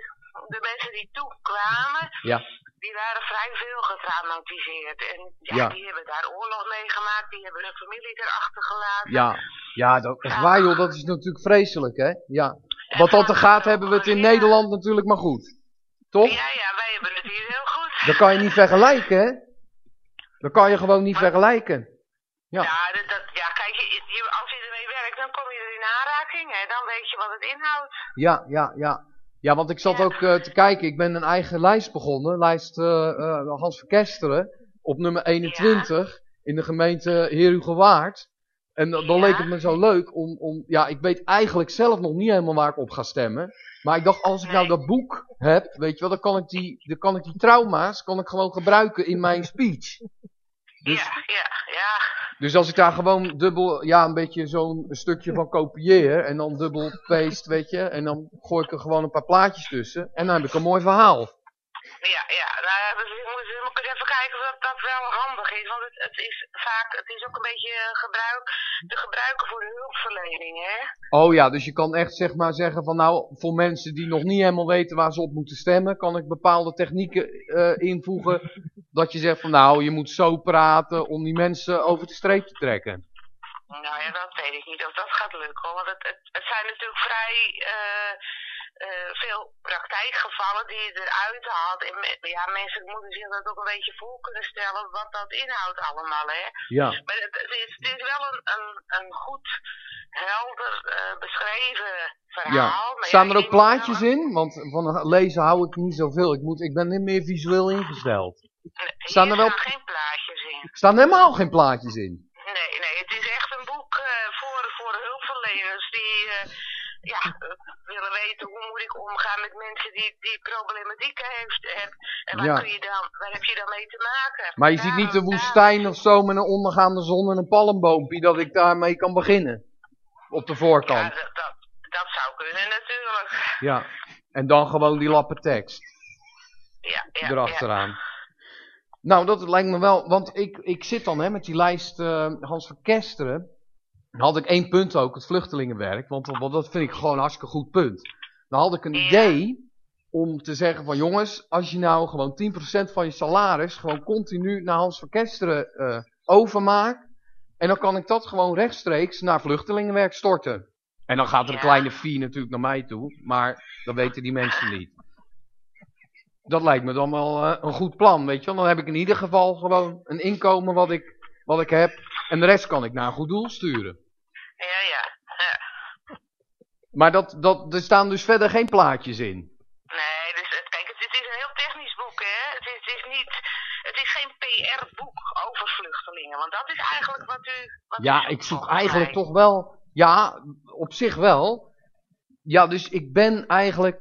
de 0.54 0.60
mensen 0.70 0.92
die 0.92 1.08
toen 1.12 1.32
kwamen, 1.50 2.04
Ja, 2.32 2.38
die 2.84 2.92
waren 3.02 3.22
vrij 3.32 3.50
veel 3.62 3.82
getraumatiseerd. 3.92 5.00
En 5.12 5.20
ja, 5.40 5.54
Ja. 5.60 5.68
die 5.68 5.84
hebben 5.84 6.04
daar 6.14 6.26
oorlog 6.38 6.62
meegemaakt, 6.78 7.30
die 7.30 7.42
hebben 7.44 7.62
hun 7.64 7.76
familie 7.82 8.14
erachter 8.24 8.62
gelaten. 8.70 9.12
ja. 9.20 9.28
Ja, 9.74 10.00
dat, 10.00 10.16
waar 10.46 10.60
joh, 10.60 10.76
dat 10.78 10.94
is 10.94 11.02
natuurlijk 11.02 11.44
vreselijk, 11.44 11.96
hè? 11.96 12.10
Ja. 12.26 12.56
Wat 12.98 13.10
dat 13.10 13.28
er 13.28 13.36
gaat, 13.36 13.64
hebben 13.64 13.88
we 13.88 13.94
het 13.96 14.06
in 14.06 14.20
Nederland 14.20 14.70
natuurlijk 14.70 15.06
maar 15.06 15.16
goed. 15.16 15.56
Toch? 16.10 16.30
Ja, 16.30 16.48
ja, 16.62 16.70
wij 16.76 16.90
hebben 16.92 17.14
het 17.14 17.22
hier 17.32 17.46
heel 17.48 17.66
goed. 17.66 17.77
Dat 18.06 18.16
kan 18.16 18.32
je 18.32 18.38
niet 18.40 18.52
vergelijken, 18.52 19.18
hè? 19.18 19.32
Dat 20.38 20.52
kan 20.52 20.70
je 20.70 20.78
gewoon 20.78 21.02
niet 21.02 21.16
vergelijken. 21.16 21.88
Ja. 22.48 22.62
Ja, 22.62 22.92
dat, 22.92 23.08
dat, 23.08 23.22
ja 23.32 23.48
kijk, 23.60 23.74
je, 23.74 24.22
als 24.40 24.50
je 24.50 24.56
ermee 24.66 24.86
werkt, 25.00 25.16
dan 25.16 25.30
kom 25.30 25.44
je 25.52 25.58
er 25.68 25.74
in 25.78 25.86
aanraking 25.98 26.50
en 26.62 26.68
dan 26.68 26.82
weet 26.86 27.10
je 27.10 27.16
wat 27.16 27.30
het 27.38 27.52
inhoudt. 27.52 27.94
Ja, 28.14 28.44
ja, 28.48 28.72
ja. 28.76 29.06
Ja, 29.40 29.54
want 29.54 29.70
ik 29.70 29.78
zat 29.78 29.98
Ja. 29.98 30.04
ook 30.04 30.22
eh, 30.22 30.34
te 30.34 30.52
kijken. 30.52 30.86
Ik 30.86 30.96
ben 30.96 31.14
een 31.14 31.22
eigen 31.22 31.60
lijst 31.60 31.92
begonnen. 31.92 32.38
Lijst 32.38 32.78
eh, 32.78 33.46
Hans 33.60 33.78
Verkesteren. 33.78 34.48
Op 34.82 34.98
nummer 34.98 35.22
21. 35.26 36.18
In 36.42 36.54
de 36.54 36.62
gemeente 36.62 37.10
Herugewaard. 37.10 38.28
En 38.74 38.90
dan 38.90 39.06
dan 39.06 39.16
Ja. 39.16 39.22
leek 39.26 39.36
het 39.36 39.46
me 39.46 39.60
zo 39.60 39.78
leuk 39.78 40.14
om, 40.14 40.36
om... 40.38 40.64
Ja, 40.66 40.86
ik 40.86 41.00
weet 41.00 41.24
eigenlijk 41.24 41.70
zelf 41.70 42.00
nog 42.00 42.12
niet 42.12 42.30
helemaal 42.30 42.54
waar 42.54 42.68
ik 42.68 42.76
op 42.78 42.90
ga 42.90 43.02
stemmen. 43.02 43.52
Maar 43.82 43.96
ik 43.96 44.04
dacht, 44.04 44.22
als 44.22 44.44
ik 44.44 44.50
nou 44.50 44.66
dat 44.66 44.86
boek 44.86 45.26
heb, 45.38 45.74
weet 45.76 45.92
je 45.92 46.00
wel, 46.00 46.08
dan 46.08 46.20
kan 46.20 46.36
ik 46.36 46.48
die, 46.48 46.84
dan 46.88 46.98
kan 46.98 47.16
ik 47.16 47.22
die 47.22 47.36
trauma's 47.36 48.02
kan 48.02 48.18
ik 48.18 48.28
gewoon 48.28 48.52
gebruiken 48.52 49.06
in 49.06 49.20
mijn 49.20 49.44
speech. 49.44 49.98
Dus, 50.82 51.04
Ja, 51.04 51.22
ja, 51.26 51.72
ja. 51.72 51.90
dus 52.38 52.54
als 52.56 52.68
ik 52.68 52.74
daar 52.74 52.92
gewoon 52.92 53.38
dubbel, 53.38 53.84
ja, 53.84 54.04
een 54.04 54.14
beetje 54.14 54.46
zo'n 54.46 54.86
stukje 54.88 55.34
van 55.34 55.48
kopieer 55.48 56.24
en 56.24 56.36
dan 56.36 56.56
dubbel 56.56 56.90
paste, 57.06 57.48
weet 57.48 57.70
je, 57.70 57.82
en 57.82 58.04
dan 58.04 58.28
gooi 58.40 58.64
ik 58.64 58.72
er 58.72 58.78
gewoon 58.80 59.02
een 59.04 59.10
paar 59.10 59.24
plaatjes 59.24 59.68
tussen 59.68 60.10
en 60.14 60.26
dan 60.26 60.36
heb 60.36 60.44
ik 60.44 60.54
een 60.54 60.62
mooi 60.62 60.82
verhaal. 60.82 61.36
Ja, 62.14 62.24
ja, 62.40 62.50
nou 62.66 62.78
ja, 62.84 62.90
dus 62.98 63.10
ik 63.18 63.26
moet, 63.32 63.46
ik 63.56 63.60
moet 63.64 63.78
eens 63.78 63.92
even 63.94 64.06
kijken 64.18 64.38
of 64.38 64.47
dat, 64.60 64.70
dat 64.70 64.80
wel 64.90 65.04
handig 65.22 65.50
is. 65.50 65.68
Want 65.68 65.82
het, 65.82 65.96
het 66.08 66.18
is 66.18 66.46
vaak, 66.50 66.96
het 66.96 67.08
is 67.08 67.26
ook 67.26 67.36
een 67.36 67.50
beetje 67.52 67.72
eh, 67.72 67.98
gebruik, 68.04 68.44
te 68.86 68.96
gebruiken 68.96 69.46
voor 69.48 69.60
de 69.60 69.72
hulpverlening, 69.76 70.56
hè? 70.66 70.78
Oh 71.18 71.34
ja, 71.34 71.50
dus 71.50 71.64
je 71.64 71.72
kan 71.72 71.94
echt 71.94 72.14
zeg 72.14 72.34
maar 72.34 72.52
zeggen 72.52 72.84
van 72.84 72.96
nou, 72.96 73.36
voor 73.38 73.54
mensen 73.54 73.94
die 73.94 74.06
nog 74.06 74.22
niet 74.22 74.40
helemaal 74.40 74.66
weten 74.66 74.96
waar 74.96 75.12
ze 75.12 75.20
op 75.20 75.32
moeten 75.32 75.56
stemmen, 75.56 75.96
kan 75.96 76.16
ik 76.16 76.28
bepaalde 76.28 76.72
technieken 76.72 77.24
eh, 77.30 77.76
invoegen. 77.76 78.50
Dat 78.90 79.12
je 79.12 79.18
zegt 79.18 79.40
van 79.40 79.50
nou, 79.50 79.84
je 79.84 79.90
moet 79.90 80.10
zo 80.10 80.36
praten 80.36 81.06
om 81.06 81.24
die 81.24 81.36
mensen 81.36 81.84
over 81.84 82.06
de 82.06 82.12
streep 82.12 82.46
te 82.46 82.52
trekken. 82.52 83.06
Nou 83.68 84.00
ja, 84.02 84.10
dat 84.10 84.34
weet 84.34 84.54
ik 84.60 84.66
niet 84.66 84.84
of 84.86 84.92
dat 84.92 85.10
gaat 85.10 85.32
lukken. 85.32 85.68
hoor. 85.68 85.74
Want 85.74 85.86
het, 85.86 86.02
het, 86.02 86.20
het 86.32 86.44
zijn 86.52 86.66
natuurlijk 86.66 86.98
vrij 86.98 87.36
eh, 87.74 88.12
eh, 88.86 89.10
veel 89.22 89.42
praktijkgevallen 89.62 90.66
die 90.66 90.76
je 90.86 90.92
eruit 91.02 91.44
haalt. 91.54 91.82
En 91.88 91.94
me- 92.00 92.18
ja, 92.36 92.44
mensen 92.60 92.84
moeten 92.92 93.10
zich 93.12 93.28
dat 93.28 93.46
ook 93.46 93.58
een 93.58 93.72
beetje 93.74 93.94
voor 93.96 94.20
kunnen 94.20 94.42
stellen 94.42 94.90
wat 94.90 95.12
dat 95.12 95.32
inhoudt 95.32 95.80
allemaal, 95.80 96.26
hè? 96.26 96.44
Ja, 96.68 96.88
Maar 97.06 97.18
het, 97.24 97.34
het 97.42 97.50
is, 97.50 97.76
het 97.78 97.86
is 97.96 98.02
wel 98.12 98.22
een, 98.30 98.40
een, 98.54 98.68
een 98.98 99.12
goed, 99.12 99.48
helder 100.10 100.72
eh, 100.84 101.18
beschreven 101.18 102.16
verhaal. 102.28 102.94
Met 102.94 103.04
Staan 103.08 103.28
ja, 103.28 103.32
er 103.34 103.38
ook 103.44 103.48
plaatjes 103.50 104.00
in? 104.00 104.32
Want 104.32 104.52
van 104.72 105.08
lezen 105.08 105.42
hou 105.42 105.66
ik 105.66 105.76
niet 105.76 105.94
zoveel. 105.94 106.34
Ik, 106.34 106.40
moet, 106.42 106.60
ik 106.60 106.74
ben 106.74 106.88
niet 106.88 107.00
meer 107.00 107.22
visueel 107.22 107.70
ingesteld. 107.70 108.40
Nee, 108.62 108.94
Staan 108.98 109.30
er 109.30 109.36
wel- 109.36 109.50
staan 109.50 109.70
geen 109.72 109.84
plaatjes 109.84 110.42
in. 110.42 110.60
Er 110.62 110.76
staan 110.76 110.96
helemaal 110.98 111.32
geen 111.32 111.50
plaatjes 111.50 111.94
in. 111.94 112.30
Nee, 112.44 112.80
nee, 112.80 112.98
het 112.98 113.12
is 113.12 113.28
echt 113.30 113.56
een 113.58 113.64
boek 113.64 113.94
eh, 113.96 114.28
voor, 114.40 114.72
voor 114.76 114.92
hulpverleners 115.02 115.90
die 115.90 116.28
ja, 117.00 117.36
hoe 118.36 118.66
moet 118.70 118.80
ik 118.88 118.94
omgaan 119.08 119.40
met 119.40 119.54
mensen 119.66 119.92
die, 119.92 120.16
die 120.26 120.38
problematiek 120.50 121.18
heeft. 121.34 121.62
En, 121.82 121.88
en 122.24 122.36
waar, 122.36 122.46
Ja. 122.46 122.58
kun 122.60 122.70
je 122.76 122.80
dan, 122.80 123.02
waar 123.20 123.32
heb 123.32 123.44
je 123.44 123.54
dan 123.54 123.68
mee 123.76 123.86
te 123.86 124.00
maken? 124.12 124.52
Maar 124.60 124.70
je 124.70 124.78
ziet 124.78 124.94
niet 124.96 125.06
de 125.12 125.12
Daarom- 125.12 125.30
woestijn 125.30 125.86
of 125.86 125.96
zo 125.96 126.22
met 126.22 126.36
een 126.36 126.42
ondergaande 126.56 127.02
zon 127.02 127.30
en 127.30 127.36
een 127.38 127.48
palmboompje 127.48 128.20
dat 128.20 128.38
ik 128.38 128.52
daarmee 128.52 128.96
kan 128.96 129.12
beginnen. 129.14 129.64
Op 130.30 130.46
de 130.46 130.52
Ja, 130.52 130.58
voorkant. 130.58 131.14
dat, 131.14 131.30
dat, 131.32 131.54
dat 131.88 132.06
zou 132.18 132.36
kunnen 132.36 132.68
natuurlijk. 132.76 133.56
Ja. 133.60 133.86
En 134.32 134.46
dan 134.46 134.66
gewoon 134.68 134.98
die 134.98 135.08
lappen 135.08 135.36
tekst 135.40 135.80
Ja, 136.80 137.06
ja, 137.12 137.30
erachteraan. 137.30 137.98
Nou, 139.00 139.26
dat 139.26 139.48
lijkt 139.48 139.68
me 139.68 139.78
wel, 139.78 140.08
want 140.08 140.36
ik, 140.36 140.56
ik 140.58 140.84
zit 140.84 141.04
dan 141.04 141.18
hè, 141.18 141.30
met 141.30 141.44
die 141.44 141.54
lijst 141.56 142.00
eh, 142.00 142.32
Hans 142.40 142.66
van 142.66 142.82
Kesteren. 142.82 143.50
Dan 144.10 144.20
had 144.20 144.36
ik 144.36 144.46
één 144.46 144.68
punt 144.68 144.96
ook, 144.96 145.14
het 145.14 145.26
vluchtelingenwerk, 145.26 146.08
want, 146.08 146.26
want 146.26 146.52
dat 146.52 146.68
vind 146.70 146.88
ik 146.90 146.94
gewoon 146.96 147.12
een 147.12 147.18
hartstikke 147.18 147.50
goed 147.50 147.70
punt. 147.70 148.08
Dan 148.48 148.60
had 148.60 148.74
ik 148.74 148.84
een 148.84 148.94
idee 148.94 149.70
om 150.10 150.42
te 150.42 150.54
zeggen 150.54 150.84
van 150.84 150.96
jongens, 150.96 151.48
als 151.48 151.70
je 151.70 151.78
nou 151.78 152.08
gewoon 152.08 152.40
10% 152.88 152.92
van 152.92 153.04
je 153.04 153.10
salaris 153.10 153.76
gewoon 153.76 154.02
continu 154.02 154.62
naar 154.62 154.76
Hans 154.76 154.98
van 154.98 155.08
Kesteren 155.08 155.74
eh, 155.74 155.98
overmaakt. 156.24 157.06
En 157.56 157.68
dan 157.68 157.78
kan 157.78 157.96
ik 157.96 158.06
dat 158.06 158.26
gewoon 158.26 158.54
rechtstreeks 158.54 159.20
naar 159.20 159.40
vluchtelingenwerk 159.40 160.12
storten. 160.12 160.68
En 161.06 161.16
dan 161.16 161.28
gaat 161.28 161.48
er 161.48 161.54
een 161.54 161.60
kleine 161.60 161.90
fee 161.90 162.18
natuurlijk 162.18 162.50
naar 162.50 162.60
mij 162.60 162.82
toe, 162.82 163.20
maar 163.24 163.64
dat 163.84 163.94
weten 163.94 164.22
die 164.22 164.32
mensen 164.32 164.78
niet. 164.78 164.90
Dat 166.42 166.62
lijkt 166.62 166.84
me 166.84 166.92
dan 166.92 167.10
wel 167.10 167.44
eh, 167.44 167.56
een 167.60 167.72
goed 167.72 167.96
plan, 167.96 168.26
weet 168.26 168.40
je 168.40 168.46
wel. 168.46 168.54
Dan 168.54 168.68
heb 168.68 168.78
ik 168.78 168.86
in 168.86 168.94
ieder 168.94 169.16
geval 169.16 169.54
gewoon 169.54 170.00
een 170.04 170.18
inkomen 170.18 170.74
wat 170.74 170.90
ik, 170.90 171.16
wat 171.44 171.60
ik 171.60 171.70
heb. 171.70 171.90
En 172.28 172.40
de 172.40 172.46
rest 172.46 172.66
kan 172.66 172.84
ik 172.84 172.92
naar 172.92 173.06
een 173.06 173.12
goed 173.12 173.28
doel 173.28 173.48
sturen. 173.48 173.98
ja. 174.56 174.88
ja. 174.88 175.17
Maar 176.98 177.12
dat, 177.12 177.36
dat, 177.40 177.74
er 177.74 177.80
staan 177.80 178.08
dus 178.08 178.24
verder 178.24 178.50
geen 178.50 178.66
plaatjes 178.68 179.18
in. 179.18 179.36
Nee, 180.00 180.28
dus 180.38 180.48
het, 180.58 180.68
kijk, 180.68 180.86
het, 180.86 180.96
het 180.98 181.14
is 181.20 181.26
een 181.30 181.38
heel 181.42 181.54
technisch 181.54 181.94
boek, 181.96 182.18
hè. 182.28 182.36
Het 182.58 182.66
is, 182.66 182.78
het 182.80 182.94
is 182.96 183.04
niet, 183.18 183.32
het 183.82 183.96
is 184.02 184.10
geen 184.16 184.30
PR-boek 184.38 185.18
over 185.48 185.68
vluchtelingen, 185.68 186.38
want 186.38 186.52
dat 186.52 186.68
is 186.68 186.80
eigenlijk 186.92 187.24
wat 187.24 187.46
u... 187.46 187.58
Wat 187.88 188.02
Ja, 188.02 188.26
ik 188.26 188.42
zoek 188.42 188.68
eigenlijk 188.68 189.14
mij. 189.14 189.22
toch 189.24 189.32
wel... 189.32 189.76
Ja, 189.92 190.42
op 190.64 190.92
zich 190.92 191.14
wel. 191.14 191.72
Ja, 192.42 192.66
dus 192.66 192.88
ik 192.88 193.12
ben 193.12 193.46
eigenlijk... 193.46 194.00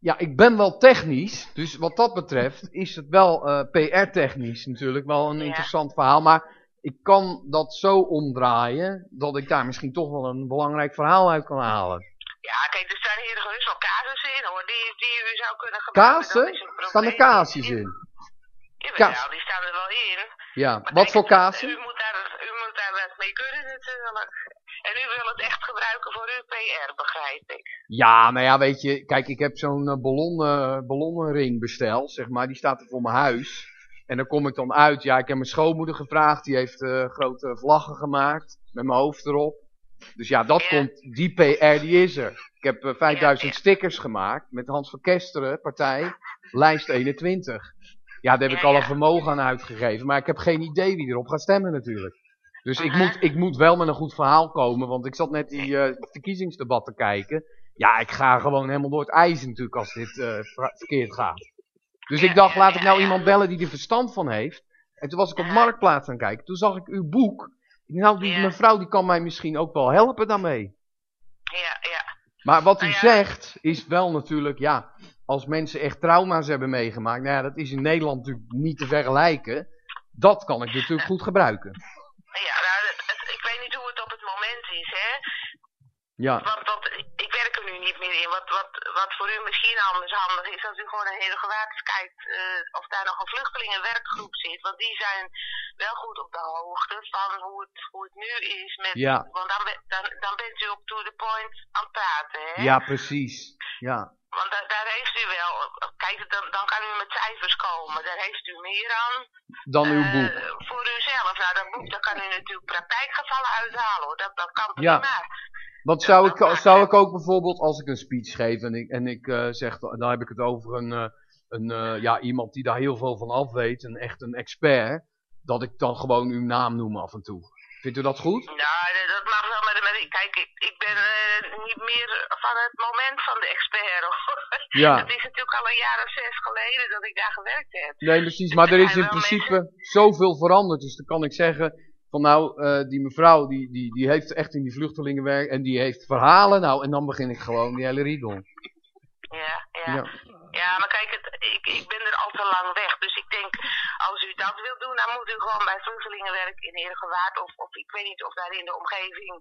Ja, 0.00 0.18
ik 0.18 0.36
ben 0.36 0.56
wel 0.56 0.78
technisch. 0.78 1.52
Dus 1.54 1.76
wat 1.76 1.96
dat 1.96 2.14
betreft 2.14 2.72
is 2.72 2.96
het 2.96 3.08
wel 3.08 3.48
eh, 3.48 3.60
PR-technisch 3.70 4.66
natuurlijk 4.66 5.06
wel 5.06 5.30
een 5.30 5.38
Ja. 5.38 5.44
interessant 5.44 5.92
verhaal. 5.92 6.20
Maar 6.20 6.56
ik 6.90 6.96
kan 7.02 7.22
dat 7.50 7.74
zo 7.74 7.94
omdraaien 8.00 9.06
dat 9.10 9.36
ik 9.36 9.48
daar 9.48 9.66
misschien 9.66 9.92
toch 9.92 10.10
wel 10.10 10.24
een 10.24 10.48
belangrijk 10.48 10.94
verhaal 10.94 11.30
uit 11.30 11.44
kan 11.44 11.60
halen. 11.60 12.00
Ja, 12.50 12.60
kijk, 12.70 12.86
er 12.92 12.96
staan 13.04 13.20
hier 13.26 13.36
gerust 13.44 13.66
wel 13.70 13.78
casussen 13.88 14.32
in, 14.38 14.44
hoor, 14.50 14.64
die, 14.72 14.86
die 15.02 15.16
u 15.32 15.36
zou 15.42 15.52
kunnen 15.62 15.80
gebruiken. 15.80 16.20
Kazen? 16.20 16.46
een 16.46 16.88
Staan 16.88 17.04
er 17.04 17.14
casus 17.14 17.68
in? 17.80 17.88
Jawel, 18.78 18.96
Kaas. 19.12 19.30
die 19.30 19.40
staan 19.46 19.62
er 19.68 19.72
wel 19.80 19.90
in. 20.08 20.20
Ja, 20.64 20.72
Maar 20.72 20.92
wat 20.98 21.02
kijk, 21.10 21.10
voor 21.16 21.24
U 21.24 21.34
kazen? 21.36 21.68
moet, 21.68 21.98
daar, 22.04 22.16
u 22.46 22.50
moet 22.60 22.76
daar 22.80 22.92
wat 23.00 23.14
mee 23.22 23.32
kunnen 23.42 23.64
natuurlijk. 23.74 24.28
En 24.88 24.94
u 25.02 25.04
wil 25.16 25.26
het 25.32 25.40
echt 25.40 25.64
gebruiken 25.64 26.12
voor 26.12 26.28
uw 26.36 26.44
PR, 26.52 26.92
begrijp 26.94 27.50
ik. 27.58 27.66
Ja, 27.86 28.30
nou 28.30 28.44
ja, 28.46 28.58
weet 28.58 28.80
je, 28.80 29.04
kijk, 29.04 29.26
ik 29.28 29.38
heb 29.38 29.56
zo'n 29.58 29.88
eh, 29.88 30.00
ballon, 30.06 30.34
eh, 30.46 30.78
ballonnenring 30.86 31.60
besteld, 31.60 32.10
zeg 32.12 32.28
maar, 32.28 32.46
die 32.46 32.56
staat 32.56 32.80
er 32.80 32.86
voor 32.88 33.00
mijn 33.00 33.16
huis. 33.16 33.76
En 34.08 34.16
dan 34.16 34.26
kom 34.26 34.46
ik 34.46 34.54
dan 34.54 34.72
uit, 34.72 35.02
ja, 35.02 35.18
ik 35.18 35.28
heb 35.28 35.36
mijn 35.36 35.48
schoonmoeder 35.48 35.94
gevraagd, 35.94 36.44
die 36.44 36.56
heeft 36.56 36.82
eh, 36.82 37.08
grote 37.08 37.56
vlaggen 37.56 37.94
gemaakt, 37.94 38.58
met 38.72 38.84
mijn 38.84 38.98
hoofd 38.98 39.26
erop. 39.26 39.54
Dus 40.14 40.28
ja, 40.28 40.42
dat 40.44 40.62
Ja. 40.62 40.68
komt, 40.68 41.14
die 41.14 41.34
PR, 41.34 41.80
die 41.80 42.02
is 42.02 42.16
er. 42.16 42.30
Ik 42.54 42.62
heb 42.64 42.84
eh, 42.84 42.94
5000 42.94 43.40
Ja, 43.40 43.46
ja. 43.48 43.52
stickers 43.54 43.98
gemaakt, 43.98 44.46
met 44.50 44.66
Hans 44.66 44.90
van 44.90 45.00
Kesteren, 45.00 45.60
partij, 45.60 46.12
lijst 46.50 46.88
21. 46.88 47.62
Ja, 48.20 48.36
daar 48.36 48.48
heb 48.48 48.58
ik 48.58 48.64
al 48.64 48.74
een 48.76 48.82
vermogen 48.82 49.30
aan 49.30 49.40
uitgegeven, 49.40 50.06
maar 50.06 50.18
ik 50.18 50.26
heb 50.26 50.36
geen 50.36 50.60
idee 50.60 50.96
wie 50.96 51.06
erop 51.08 51.26
gaat 51.28 51.40
stemmen 51.40 51.72
natuurlijk. 51.72 52.16
Dus 52.62 52.80
ik, 52.80 52.94
moet, 52.94 53.16
ik 53.20 53.34
moet 53.34 53.56
wel 53.56 53.76
met 53.76 53.88
een 53.88 53.94
goed 53.94 54.14
verhaal 54.14 54.50
komen, 54.50 54.88
want 54.88 55.06
ik 55.06 55.14
zat 55.14 55.30
net 55.30 55.48
die 55.48 55.78
eh, 55.78 55.94
verkiezingsdebat 56.10 56.84
te 56.84 56.94
kijken. 56.94 57.44
Ja, 57.74 57.98
ik 57.98 58.10
ga 58.10 58.38
gewoon 58.38 58.68
helemaal 58.68 58.90
door 58.90 59.00
het 59.00 59.10
ijs 59.10 59.46
natuurlijk 59.46 59.76
als 59.76 59.94
dit 59.94 60.18
eh, 60.18 60.38
ver- 60.42 60.72
verkeerd 60.76 61.14
gaat. 61.14 61.50
Dus 62.08 62.22
ik 62.22 62.34
dacht, 62.34 62.56
laat 62.56 62.74
ik 62.74 62.82
nou 62.82 63.00
iemand 63.00 63.24
bellen 63.24 63.48
die 63.48 63.60
er 63.60 63.68
verstand 63.68 64.12
van 64.12 64.30
heeft. 64.30 64.62
En 64.94 65.08
toen 65.08 65.18
was 65.18 65.30
ik 65.30 65.38
op. 65.38 65.46
Marktplaats 65.46 66.08
aan 66.08 66.14
het 66.14 66.22
kijken. 66.22 66.44
Toen 66.44 66.56
zag 66.56 66.76
ik 66.76 66.86
uw 66.86 67.08
boek. 67.08 67.50
Nou, 67.86 68.18
die 68.18 68.38
mevrouw 68.38 68.78
die 68.78 68.88
kan 68.88 69.06
mij 69.06 69.20
misschien 69.20 69.58
ook 69.58 69.72
wel 69.72 69.90
helpen 69.92 70.28
daarmee. 70.28 70.76
Ja, 71.52 71.90
ja. 71.90 72.16
Maar 72.42 72.62
wat 72.62 72.82
u 72.82 72.86
Nou 72.86 72.98
zegt 72.98 73.58
is 73.60 73.86
wel 73.86 74.10
natuurlijk, 74.10 74.58
ja, 74.58 74.90
als 75.26 75.46
mensen 75.46 75.80
echt 75.80 76.00
trauma's 76.00 76.46
hebben 76.46 76.70
meegemaakt. 76.70 77.22
Nou 77.22 77.36
ja, 77.36 77.42
dat 77.42 77.56
is 77.56 77.70
in 77.70 77.82
Nederland 77.82 78.18
natuurlijk 78.18 78.52
niet 78.52 78.78
te 78.78 78.86
vergelijken. 78.86 79.68
Dat 80.10 80.44
kan 80.44 80.62
ik 80.62 80.74
natuurlijk 80.74 81.08
goed 81.08 81.22
gebruiken. 81.22 81.70
Ja, 81.72 82.54
nou, 82.66 82.86
het- 82.86 83.34
ik 83.36 83.48
weet 83.50 83.60
niet 83.64 83.74
hoe 83.74 83.86
het 83.86 84.02
op 84.04 84.10
het 84.10 84.20
moment 84.22 84.80
is, 84.82 84.90
hè. 84.90 85.10
Ja, 86.14 86.32
Want, 86.42 86.66
want 86.66 87.06
nu 87.78 87.84
niet 87.84 87.98
meer 87.98 88.12
in. 88.22 88.28
Wat, 88.28 88.48
wat, 88.58 88.70
wat 88.94 89.14
voor 89.16 89.28
u 89.34 89.38
misschien 89.44 89.78
anders 89.92 90.12
handig 90.12 90.46
is, 90.56 90.64
als 90.66 90.78
u 90.78 90.86
gewoon 90.88 91.06
een 91.06 91.20
hele 91.22 91.38
gewaard 91.38 91.82
kijkt 91.82 92.20
eh, 92.38 92.78
of 92.80 92.86
daar 92.86 93.04
nog 93.04 93.18
een 93.20 93.28
vluchtelingenwerkgroep 93.34 94.34
zit. 94.36 94.60
Want 94.60 94.78
die 94.78 94.94
zijn 95.04 95.30
wel 95.76 95.94
goed 95.94 96.18
op 96.18 96.32
de 96.32 96.38
hoogte 96.56 96.96
van 97.10 97.40
hoe 97.40 97.60
het, 97.60 97.76
hoe 97.90 98.04
het 98.04 98.14
nu 98.14 98.32
is. 98.64 98.76
Met, 98.76 98.90
Ja. 98.94 99.16
Want 99.30 99.48
dan, 99.48 99.62
dan, 99.86 100.04
dan 100.20 100.36
bent 100.36 100.60
u 100.62 100.68
op 100.68 100.82
to 100.86 101.02
the 101.02 101.12
point 101.16 101.54
aan 101.72 101.82
het 101.82 101.92
praten, 101.92 102.40
hè? 102.54 102.62
ja 102.62 102.78
precies. 102.78 103.56
Ja, 103.78 103.98
Want 104.28 104.50
da- 104.50 104.66
daar 104.66 104.86
heeft 104.96 105.16
u 105.22 105.26
wel, 105.26 105.52
kijk, 105.96 106.30
dan, 106.30 106.50
dan 106.50 106.66
kan 106.66 106.82
u 106.88 106.96
met 106.98 107.10
cijfers 107.20 107.56
komen. 107.56 108.04
Daar 108.04 108.16
heeft 108.26 108.46
u 108.46 108.54
meer 108.60 108.92
aan. 109.04 109.26
dan 109.64 109.86
uw 109.86 110.02
eh, 110.02 110.12
boek. 110.12 110.66
voor 110.68 110.88
uzelf. 110.98 111.38
Nou, 111.38 111.54
dat 111.54 111.70
boek, 111.70 111.90
daar 111.90 112.00
kan 112.00 112.16
u 112.22 112.28
natuurlijk 112.28 112.64
praktijkgevallen 112.66 113.50
uithalen, 113.62 114.06
hoor. 114.06 114.16
Dat, 114.16 114.36
dat 114.36 114.50
kan 114.52 114.70
Ja. 114.74 115.00
Want 115.82 116.02
zou 116.02 116.28
ik, 116.28 116.56
zou 116.56 116.82
ik 116.84 116.92
ook 116.92 117.12
bijvoorbeeld, 117.12 117.58
als 117.60 117.80
ik 117.80 117.88
een 117.88 117.96
speech 117.96 118.34
geef 118.34 118.62
en 118.62 118.74
ik, 118.74 118.88
en 118.90 119.06
ik 119.06 119.26
eh, 119.26 119.46
zeg, 119.50 119.78
dan 119.78 120.10
heb 120.10 120.20
ik 120.20 120.28
het 120.28 120.38
over 120.38 120.74
een, 120.74 120.92
eh, 120.92 121.08
een 121.48 121.70
eh, 121.70 122.02
ja, 122.02 122.20
iemand 122.20 122.52
die 122.52 122.62
daar 122.62 122.78
heel 122.78 122.96
veel 122.96 123.16
van 123.18 123.30
af 123.30 123.52
weet, 123.52 123.84
een 123.84 123.96
echt 123.96 124.22
een 124.22 124.34
expert, 124.34 125.04
dat 125.42 125.62
ik 125.62 125.78
dan 125.78 125.96
gewoon 125.96 126.28
uw 126.30 126.44
naam 126.44 126.76
noem 126.76 126.96
af 126.96 127.12
en 127.12 127.22
toe. 127.22 127.40
Vindt 127.80 127.98
u 127.98 128.02
dat 128.02 128.18
goed? 128.18 128.44
Nou, 128.46 128.56
dat- 128.96 129.10
dat 129.16 129.24
mag 129.34 129.44
wel, 129.52 129.62
maar, 129.66 129.78
maar 129.82 130.06
kijk, 130.18 130.32
ik, 130.44 130.50
ik 130.70 130.76
ben 130.84 130.96
niet 131.68 131.80
meer 131.90 132.10
van 132.44 132.54
het 132.64 132.74
moment 132.86 133.18
van 133.28 133.36
de 133.42 133.48
expert. 133.56 134.02
hoor. 134.06 134.18
Ja. 134.82 134.94
Het 135.02 135.08
is 135.18 135.22
natuurlijk 135.28 135.56
al 135.60 135.68
een 135.70 135.82
jaar 135.86 136.00
of 136.04 136.10
zes 136.12 136.36
geleden 136.48 136.90
dat 136.94 137.04
ik 137.08 137.14
daar 137.16 137.32
gewerkt 137.40 137.72
heb. 137.84 137.94
Nee, 138.08 138.20
precies. 138.20 138.54
Maar 138.54 138.72
er 138.72 138.78
is 138.88 138.96
in 138.96 139.08
principe 139.08 139.70
zoveel 139.76 140.36
veranderd. 140.36 140.80
Dus 140.80 140.96
dan 140.96 141.06
kan 141.06 141.24
ik 141.24 141.32
zeggen 141.32 141.68
van 142.10 142.20
nou, 142.20 142.62
eh, 142.62 142.88
die 142.88 143.00
mevrouw 143.00 143.46
die, 143.46 143.70
die, 143.70 143.94
die 143.94 144.08
heeft 144.08 144.32
echt 144.32 144.54
in 144.54 144.62
die 144.62 144.72
vluchtelingenwerk 144.72 145.50
en 145.50 145.62
die 145.62 145.78
heeft 145.78 146.04
verhalen. 146.06 146.60
Nou, 146.60 146.84
en 146.84 146.90
dan 146.90 147.06
begin 147.06 147.30
ik 147.30 147.38
gewoon 147.38 147.74
die 147.74 147.84
hele 147.84 148.02
riedel. 148.02 148.32
Ja, 149.20 149.68
ja. 149.84 149.94
Ja. 149.94 150.27
Ja, 150.50 150.70
maar 150.80 150.92
kijk, 150.96 151.10
het, 151.16 151.26
ik, 151.56 151.64
ik 151.78 151.86
ben 151.92 152.02
er 152.08 152.16
al 152.22 152.30
te 152.38 152.46
lang 152.54 152.68
weg. 152.82 152.92
Dus 153.04 153.14
ik 153.22 153.28
denk, 153.38 153.50
als 154.08 154.20
u 154.28 154.30
dat 154.44 154.56
wilt 154.66 154.80
doen, 154.84 154.96
dan 155.00 155.10
moet 155.16 155.30
u 155.34 155.36
gewoon 155.44 155.64
bij 155.70 155.80
vluchtelingenwerk 155.86 156.58
in 156.68 156.76
Herengewaard. 156.82 157.36
Of, 157.44 157.50
of 157.64 157.70
ik 157.82 157.90
weet 157.94 158.08
niet 158.10 158.22
of 158.28 158.32
daar 158.40 158.52
in 158.60 158.64
de 158.70 158.76
omgeving 158.82 159.34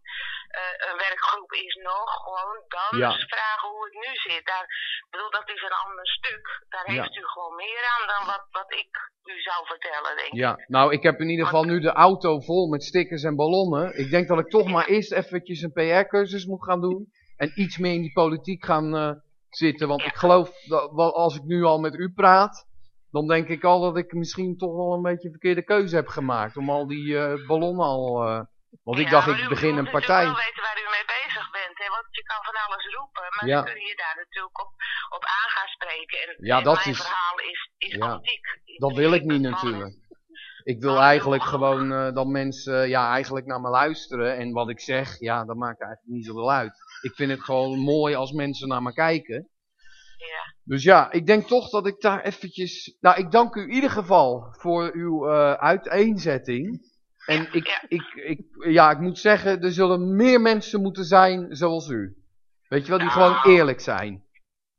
eh, 0.59 0.73
een 0.87 0.97
werkgroep 1.07 1.51
is 1.67 1.73
nog. 1.91 2.07
Gewoon 2.25 2.57
dan 2.77 2.91
Ja. 2.99 3.09
eens 3.11 3.25
vragen 3.35 3.67
hoe 3.69 3.83
het 3.87 3.97
nu 4.05 4.11
zit. 4.27 4.45
Daar, 4.51 4.65
ik 5.05 5.09
bedoel, 5.13 5.31
dat 5.39 5.49
is 5.55 5.61
een 5.67 5.77
ander 5.85 6.07
stuk. 6.19 6.45
Daar 6.73 6.91
Ja. 6.91 7.01
heeft 7.01 7.15
u 7.21 7.23
gewoon 7.33 7.55
meer 7.55 7.83
aan 7.93 8.05
dan 8.13 8.23
wat, 8.31 8.45
wat 8.59 8.71
ik 8.83 8.91
u 9.33 9.41
zou 9.49 9.59
vertellen, 9.73 10.15
denk 10.15 10.31
ik. 10.33 10.39
Ja, 10.45 10.53
nou, 10.75 10.85
ik 10.93 11.03
heb 11.03 11.19
in 11.19 11.29
ieder 11.29 11.45
geval 11.45 11.63
nu 11.63 11.79
de 11.79 11.91
auto 12.07 12.39
vol 12.39 12.67
met 12.67 12.83
stickers 12.83 13.23
en 13.23 13.35
ballonnen. 13.35 13.97
Ik 13.97 14.09
denk 14.09 14.27
dat 14.27 14.39
ik 14.39 14.49
toch 14.49 14.67
maar 14.73 14.85
eerst 14.85 15.11
eventjes 15.11 15.61
een 15.61 15.71
PR-cursus 15.77 16.45
moet 16.45 16.63
gaan 16.63 16.81
doen. 16.81 17.11
En 17.37 17.51
iets 17.55 17.77
meer 17.77 17.93
in 17.93 18.01
die 18.01 18.13
politiek 18.13 18.65
gaan 18.65 18.95
eh, 18.95 19.11
zitten. 19.57 19.87
Want 19.87 20.01
ik 20.01 20.15
geloof, 20.15 20.51
dat, 20.67 20.91
als 21.13 21.35
ik 21.35 21.43
nu 21.43 21.63
al 21.63 21.79
met 21.79 21.95
u 21.95 22.11
praat, 22.13 22.65
dan 23.11 23.27
denk 23.27 23.47
ik 23.47 23.63
al 23.63 23.81
dat 23.81 23.97
ik 23.97 24.13
misschien 24.13 24.57
toch 24.57 24.75
wel 24.75 24.93
een 24.93 25.01
beetje 25.01 25.25
een 25.25 25.31
verkeerde 25.39 25.63
keuze 25.63 25.95
heb 25.95 26.07
gemaakt. 26.07 26.57
Om 26.57 26.69
al 26.69 26.87
die 26.87 27.17
eh, 27.19 27.47
ballonnen 27.47 27.85
al... 27.85 28.23
eh, 28.27 28.41
want 28.83 28.99
ik 28.99 29.05
Ja, 29.05 29.11
dacht, 29.11 29.27
ik 29.27 29.49
begin 29.49 29.77
een 29.77 29.89
partij. 29.89 30.25
natuurlijk 30.25 30.37
wel 30.37 30.45
weten 30.45 30.63
waar 30.63 30.77
u 30.85 30.87
mee 30.97 31.07
bezig 31.23 31.45
bent, 31.51 31.77
hè? 31.83 31.87
want 31.95 32.05
je 32.09 32.23
kan 32.23 32.39
van 32.43 32.55
alles 32.67 32.85
roepen, 32.97 33.23
maar 33.35 33.47
Ja. 33.49 33.55
dan 33.61 33.73
kun 33.73 33.81
je 33.91 33.95
daar 33.95 34.15
natuurlijk 34.23 34.59
op, 34.65 34.71
op 35.15 35.23
aan 35.23 35.49
gaan 35.55 35.67
spreken. 35.67 36.17
En, 36.27 36.35
Ja, 36.45 36.57
en 36.57 36.63
dat 36.63 36.75
mijn 36.75 36.89
is- 36.89 36.97
verhaal 37.01 37.39
is, 37.51 37.69
is 37.77 37.93
Ja, 37.95 38.05
antiek. 38.11 38.45
Dat 38.77 38.93
wil 38.93 39.13
ik 39.13 39.23
niet 39.23 39.41
natuurlijk. 39.41 39.95
Ik 40.63 40.81
wil 40.81 40.99
eigenlijk 41.01 41.43
gewoon 41.43 41.91
eh, 41.91 42.13
dat 42.13 42.27
mensen 42.27 42.89
ja, 42.89 43.11
eigenlijk 43.11 43.45
naar 43.45 43.61
me 43.61 43.69
luisteren. 43.69 44.37
En 44.37 44.51
wat 44.51 44.69
ik 44.69 44.79
zeg, 44.79 45.19
ja, 45.19 45.45
dat 45.45 45.55
maakt 45.55 45.81
eigenlijk 45.81 46.11
niet 46.15 46.25
zoveel 46.25 46.51
uit. 46.51 46.77
Ik 47.01 47.15
vind 47.15 47.31
het 47.31 47.43
gewoon 47.43 47.79
mooi 47.79 48.15
als 48.15 48.31
mensen 48.31 48.67
naar 48.67 48.81
me 48.81 48.93
kijken. 48.93 49.49
Ja. 50.17 50.53
Dus 50.63 50.83
ja, 50.83 51.11
ik 51.11 51.25
denk 51.25 51.47
toch 51.47 51.69
dat 51.69 51.87
ik 51.87 52.01
daar 52.01 52.21
eventjes... 52.21 52.97
Nou, 52.99 53.19
ik 53.19 53.31
dank 53.31 53.55
u 53.55 53.61
in 53.61 53.69
ieder 53.73 53.89
geval 53.89 54.55
voor 54.59 54.91
uw 54.93 55.27
eh, 55.29 55.53
uiteenzetting. 55.53 56.95
En 57.25 57.41
Ja, 57.41 57.51
ik, 57.51 57.67
ja. 57.67 57.83
ik, 57.87 58.03
ik, 58.13 58.41
ja, 58.71 58.91
ik 58.91 58.99
moet 58.99 59.19
zeggen, 59.19 59.61
er 59.61 59.71
zullen 59.71 60.15
meer 60.15 60.41
mensen 60.41 60.81
moeten 60.81 61.03
zijn 61.05 61.55
zoals 61.55 61.87
u. 61.89 62.15
Weet 62.67 62.83
je 62.83 62.89
wel, 62.89 62.99
die 62.99 63.09
gewoon 63.09 63.31
Nou. 63.31 63.55
eerlijk 63.55 63.79
zijn. 63.81 64.09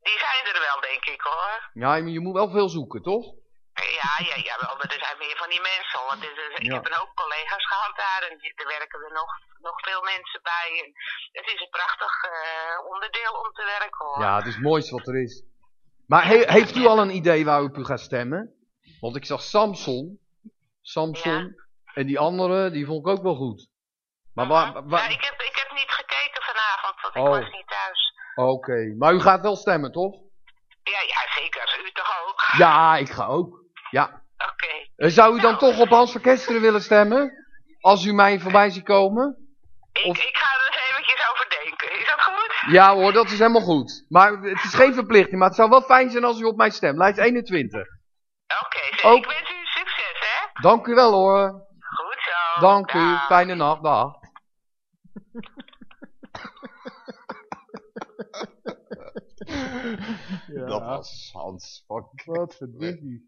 Die 0.01 0.17
zijn 0.17 0.55
er 0.55 0.59
wel, 0.59 0.81
denk 0.91 1.05
ik 1.15 1.21
hoor. 1.21 1.69
Ja, 1.73 1.89
maar 1.89 2.07
je 2.11 2.19
moet 2.19 2.33
wel 2.33 2.49
veel 2.49 2.69
zoeken, 2.69 3.01
toch? 3.01 3.33
Ja, 4.01 4.11
ja, 4.29 4.35
ja, 4.49 4.55
wel, 4.59 4.79
er 4.81 4.99
zijn 5.05 5.17
meer 5.17 5.37
van 5.37 5.49
die 5.49 5.61
mensen. 5.71 5.99
Want 6.09 6.23
is- 6.23 6.57
ik 6.59 6.63
Ja. 6.71 6.73
heb 6.73 6.85
een 6.85 6.99
hoop 7.01 7.15
collega's 7.15 7.65
gehad 7.71 7.93
daar 7.95 8.21
en 8.29 8.33
er 8.61 8.67
werken 8.67 8.99
er 9.05 9.13
nog, 9.13 9.31
nog 9.67 9.75
veel 9.87 10.01
mensen 10.03 10.39
bij. 10.43 10.69
En 10.83 10.87
het 11.39 11.47
is 11.53 11.61
een 11.61 11.69
prachtig 11.69 12.13
eh, 12.23 12.87
onderdeel 12.93 13.33
om 13.43 13.51
te 13.53 13.63
werken 13.79 14.05
hoor. 14.05 14.21
Ja, 14.21 14.35
het 14.37 14.45
is 14.45 14.53
het 14.53 14.63
mooiste 14.63 14.95
wat 14.95 15.07
er 15.07 15.21
is. 15.21 15.43
Maar 16.07 16.25
he- 16.25 16.51
heeft 16.57 16.75
u 16.75 16.85
al 16.85 16.99
een 16.99 17.15
idee 17.15 17.45
waar 17.45 17.61
u 17.61 17.65
op 17.65 17.77
u 17.77 17.85
gaat 17.85 17.99
stemmen? 17.99 18.53
Want 18.99 19.15
ik 19.15 19.25
zag 19.25 19.41
Samson. 19.41 20.19
Samson. 20.81 21.55
En 21.93 22.05
die 22.07 22.19
andere, 22.19 22.69
die 22.71 22.85
vond 22.85 23.07
ik 23.07 23.11
ook 23.13 23.23
wel 23.23 23.35
goed. 23.35 23.67
Maar 24.33 24.47
waar... 24.47 24.87
Waar- 24.87 25.03
Ja, 25.03 25.09
ik, 25.17 25.23
heb, 25.23 25.41
ik 25.41 25.55
heb 25.63 25.71
niet 25.77 25.89
gekeken 25.91 26.41
vanavond, 26.43 27.01
want 27.01 27.15
ik 27.15 27.21
Oh. 27.21 27.29
was 27.29 27.51
niet 27.53 27.67
thuis. 27.67 28.13
Oké, 28.35 28.95
maar 28.97 29.13
u 29.13 29.19
gaat 29.21 29.41
wel 29.41 29.55
stemmen, 29.55 29.91
toch? 29.91 30.13
Ja, 30.83 31.01
ja, 31.07 31.41
zeker. 31.41 31.79
U 31.85 31.91
toch 31.91 32.11
ook? 32.27 32.41
Ja, 32.57 32.97
ik 32.97 33.09
ga 33.09 33.25
ook. 33.25 33.63
Ja. 33.89 34.21
Oké. 34.51 34.67
Eh, 34.95 35.09
Zou 35.09 35.37
u 35.37 35.39
dan 35.41 35.57
toch 35.57 35.79
op 35.79 35.87
Hans 35.89 36.11
van 36.11 36.21
Kesteren 36.21 36.61
willen 36.61 36.81
stemmen? 36.81 37.31
Als 37.79 38.05
u 38.05 38.13
mij 38.13 38.39
voorbij 38.39 38.69
ziet 38.69 38.83
komen? 38.83 39.37
Ik, 39.91 40.05
Of- 40.05 40.17
ik 40.17 40.37
ga 40.37 40.57
er 40.59 40.67
eens 40.67 40.89
eventjes 40.89 41.29
over 41.31 41.49
denken. 41.63 41.99
Is 41.99 42.05
dat 42.07 42.21
goed? 42.21 42.71
Ja 42.71 42.93
hoor, 42.93 43.11
dat 43.13 43.25
is 43.25 43.39
helemaal 43.39 43.61
goed. 43.61 44.05
Maar 44.09 44.31
het 44.31 44.63
is 44.63 44.73
geen 44.73 44.93
verplichting, 44.93 45.39
maar 45.39 45.47
het 45.47 45.57
zou 45.57 45.69
wel 45.69 45.81
fijn 45.81 46.09
zijn 46.09 46.23
als 46.23 46.39
u 46.39 46.43
op 46.43 46.57
mij 46.57 46.69
stemt. 46.69 46.97
Lijst 46.97 47.17
21. 47.17 47.81
Oké, 48.63 49.07
Ook- 49.07 49.17
ik 49.17 49.25
wens 49.25 49.49
u 49.49 49.65
succes, 49.65 50.19
hè? 50.19 50.61
Dank 50.61 50.87
u 50.87 50.93
wel 50.93 51.11
hoor. 51.13 51.49
Goed 51.79 52.17
zo. 52.19 52.61
Dank 52.61 52.93
u. 52.93 53.15
Fijne 53.27 53.55
nacht. 53.55 53.83
Dag. 53.83 54.13
Dat 60.67 60.81
was 60.81 61.29
Hans 61.33 61.83
van 61.87 62.09
Wat 62.25 62.55
verdikkie. 62.55 63.27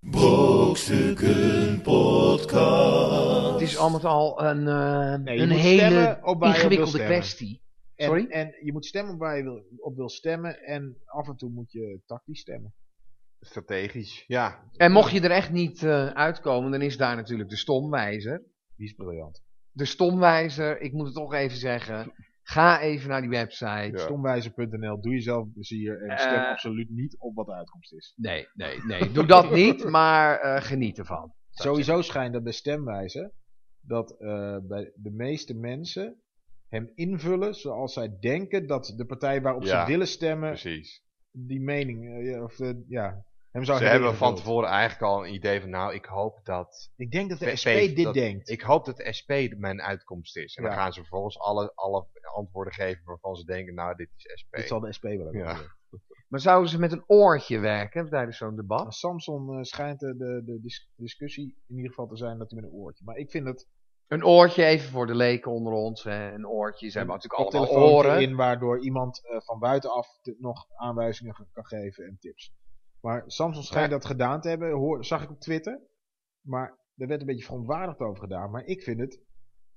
Brokstukken 0.00 1.82
Podcast. 1.82 3.52
Het 3.52 3.60
is 3.60 3.76
al 3.76 3.90
met 3.90 4.04
al 4.04 4.42
een, 4.42 4.68
eh, 4.68 5.14
Nee, 5.14 5.38
een 5.38 5.50
hele 5.50 6.20
ingewikkelde 6.40 7.04
kwestie. 7.04 7.62
En, 7.94 8.06
Sorry? 8.06 8.26
en 8.28 8.54
je 8.62 8.72
moet 8.72 8.86
stemmen 8.86 9.16
waar 9.16 9.36
je 9.36 9.42
wil, 9.42 9.64
op 9.78 9.96
wil 9.96 10.08
stemmen. 10.08 10.62
En 10.62 10.96
af 11.06 11.28
en 11.28 11.36
toe 11.36 11.50
moet 11.50 11.72
je 11.72 12.00
tactisch 12.06 12.40
stemmen. 12.40 12.74
Strategisch, 13.40 14.24
ja. 14.26 14.70
En 14.76 14.92
mocht 14.92 15.12
je 15.12 15.20
er 15.20 15.30
echt 15.30 15.50
niet 15.50 15.82
eh, 15.82 16.06
uitkomen, 16.06 16.70
dan 16.70 16.82
is 16.82 16.96
daar 16.96 17.16
natuurlijk 17.16 17.50
de 17.50 17.56
stomwijzer. 17.56 18.42
Die 18.76 18.86
is 18.86 18.92
briljant. 18.92 19.42
De 19.70 19.84
stomwijzer, 19.84 20.80
ik 20.80 20.92
moet 20.92 21.06
het 21.06 21.14
toch 21.14 21.34
even 21.34 21.58
zeggen. 21.58 22.12
Ga 22.50 22.80
even 22.80 23.08
naar 23.08 23.20
die 23.20 23.30
website. 23.30 23.90
Ja. 23.92 23.98
Stomwijzer.nl, 23.98 25.00
doe 25.00 25.12
jezelf 25.12 25.52
plezier 25.52 26.02
en 26.08 26.18
stem 26.18 26.34
Eh. 26.34 26.48
absoluut 26.50 26.90
niet 26.90 27.16
op 27.18 27.34
wat 27.34 27.46
de 27.46 27.52
uitkomst 27.52 27.92
is. 27.92 28.12
Nee, 28.16 28.48
nee, 28.54 28.78
nee. 28.92 29.12
Doe 29.12 29.26
dat 29.26 29.50
niet, 29.50 29.84
maar 29.84 30.38
eh, 30.40 30.62
geniet 30.62 30.98
ervan. 30.98 31.32
Sowieso 31.50 32.02
schijnt 32.02 32.32
dat 32.32 32.42
bij 32.42 32.52
stemwijzer 32.52 33.30
dat 33.80 34.10
eh, 34.20 34.56
bij 34.62 34.92
de 34.94 35.10
meeste 35.10 35.54
mensen 35.54 36.20
hem 36.68 36.90
invullen 36.94 37.54
zoals 37.54 37.92
zij 37.92 38.16
denken 38.20 38.66
dat 38.66 38.92
de 38.96 39.04
partij 39.06 39.42
waarop 39.42 39.62
Ja, 39.64 39.80
ze 39.84 39.90
willen 39.90 40.06
stemmen 40.08 40.48
Precies. 40.50 41.02
die 41.30 41.60
mening, 41.60 42.38
of 42.42 42.58
ja, 42.88 43.24
hem 43.50 43.64
zou 43.64 43.78
Ze 43.78 43.84
hebben 43.84 44.14
van 44.14 44.34
tevoren 44.34 44.68
eigenlijk 44.68 45.02
al 45.12 45.26
een 45.26 45.32
idee 45.34 45.60
van, 45.60 45.70
nou, 45.70 45.94
ik 45.94 46.04
hoop 46.04 46.40
dat, 46.44 46.90
Ik 46.96 47.10
denk 47.10 47.30
dat 47.30 47.38
de 47.38 47.56
SP 47.62 47.64
dit 47.72 48.04
dat- 48.04 48.14
denkt. 48.14 48.48
ik 48.50 48.60
hoop 48.60 48.84
dat 48.84 48.96
de 48.96 49.12
SP 49.18 49.30
mijn 49.56 49.82
uitkomst 49.82 50.36
is. 50.36 50.56
En 50.56 50.62
dan 50.62 50.72
gaan 50.72 50.92
ze 50.92 51.00
vervolgens 51.00 51.38
alle, 51.38 51.72
alle 51.74 52.06
antwoorden 52.34 52.72
geven 52.72 53.02
waarvan 53.04 53.34
ze 53.36 53.44
denken, 53.44 53.74
nou, 53.74 53.96
dit 53.96 54.08
is 54.16 54.24
SP. 54.40 54.52
Dit 54.56 54.66
zal 54.68 54.80
de 54.80 54.92
SP 54.98 55.02
wel 55.04 55.10
hebben. 55.24 55.34
Ja. 55.40 55.56
Maar 56.28 56.40
zouden 56.40 56.70
ze 56.70 56.78
met 56.78 56.92
een 56.92 57.04
oortje 57.06 57.58
werken 57.58 58.08
tijdens 58.08 58.36
zo'n 58.36 58.56
debat? 58.56 58.82
Maar 58.82 58.92
Samson 58.92 59.54
eh, 59.56 59.62
schijnt 59.62 60.00
de, 60.00 60.16
de, 60.16 60.42
de 60.44 60.60
dis- 60.60 60.90
discussie 60.96 61.56
in 61.68 61.74
ieder 61.76 61.88
geval 61.90 62.06
te 62.06 62.16
zijn 62.16 62.38
dat 62.38 62.50
hij 62.50 62.60
met 62.60 62.70
een 62.70 62.76
oortje. 62.76 63.04
Maar 63.04 63.16
ik 63.16 63.30
vind 63.30 63.46
het 63.46 63.66
Een 64.06 64.24
oortje, 64.24 64.64
even 64.64 64.90
voor 64.90 65.06
de 65.06 65.14
leken 65.14 65.50
onder 65.50 65.72
ons. 65.72 66.04
Hè. 66.04 66.32
Een 66.32 66.46
oortje, 66.46 66.88
ze 66.90 66.98
hebben 66.98 67.14
natuurlijk 67.16 67.54
allemaal 67.54 67.90
oren. 67.92 68.20
in 68.22 68.36
waardoor 68.36 68.80
iemand 68.82 69.26
eh, 69.28 69.40
van 69.40 69.58
buitenaf 69.58 70.18
te- 70.22 70.36
nog 70.38 70.66
aanwijzingen 70.76 71.34
ge- 71.34 71.46
kan 71.52 71.66
geven 71.66 72.04
en 72.04 72.16
tips. 72.20 72.52
Maar 73.00 73.22
Samson 73.26 73.62
schijnt 73.62 73.90
Ja. 73.90 73.96
dat 73.96 74.06
gedaan 74.06 74.40
te 74.40 74.48
hebben, 74.48 74.70
hoor, 74.70 75.04
zag 75.04 75.22
ik 75.22 75.30
op 75.30 75.40
Twitter. 75.40 75.80
Maar 76.40 76.78
er 76.96 77.06
werd 77.06 77.20
een 77.20 77.26
beetje 77.26 77.44
verontwaardigd 77.44 78.00
over 78.00 78.20
gedaan. 78.22 78.50
Maar 78.50 78.64
ik 78.64 78.82
vind 78.82 79.00
het 79.00 79.20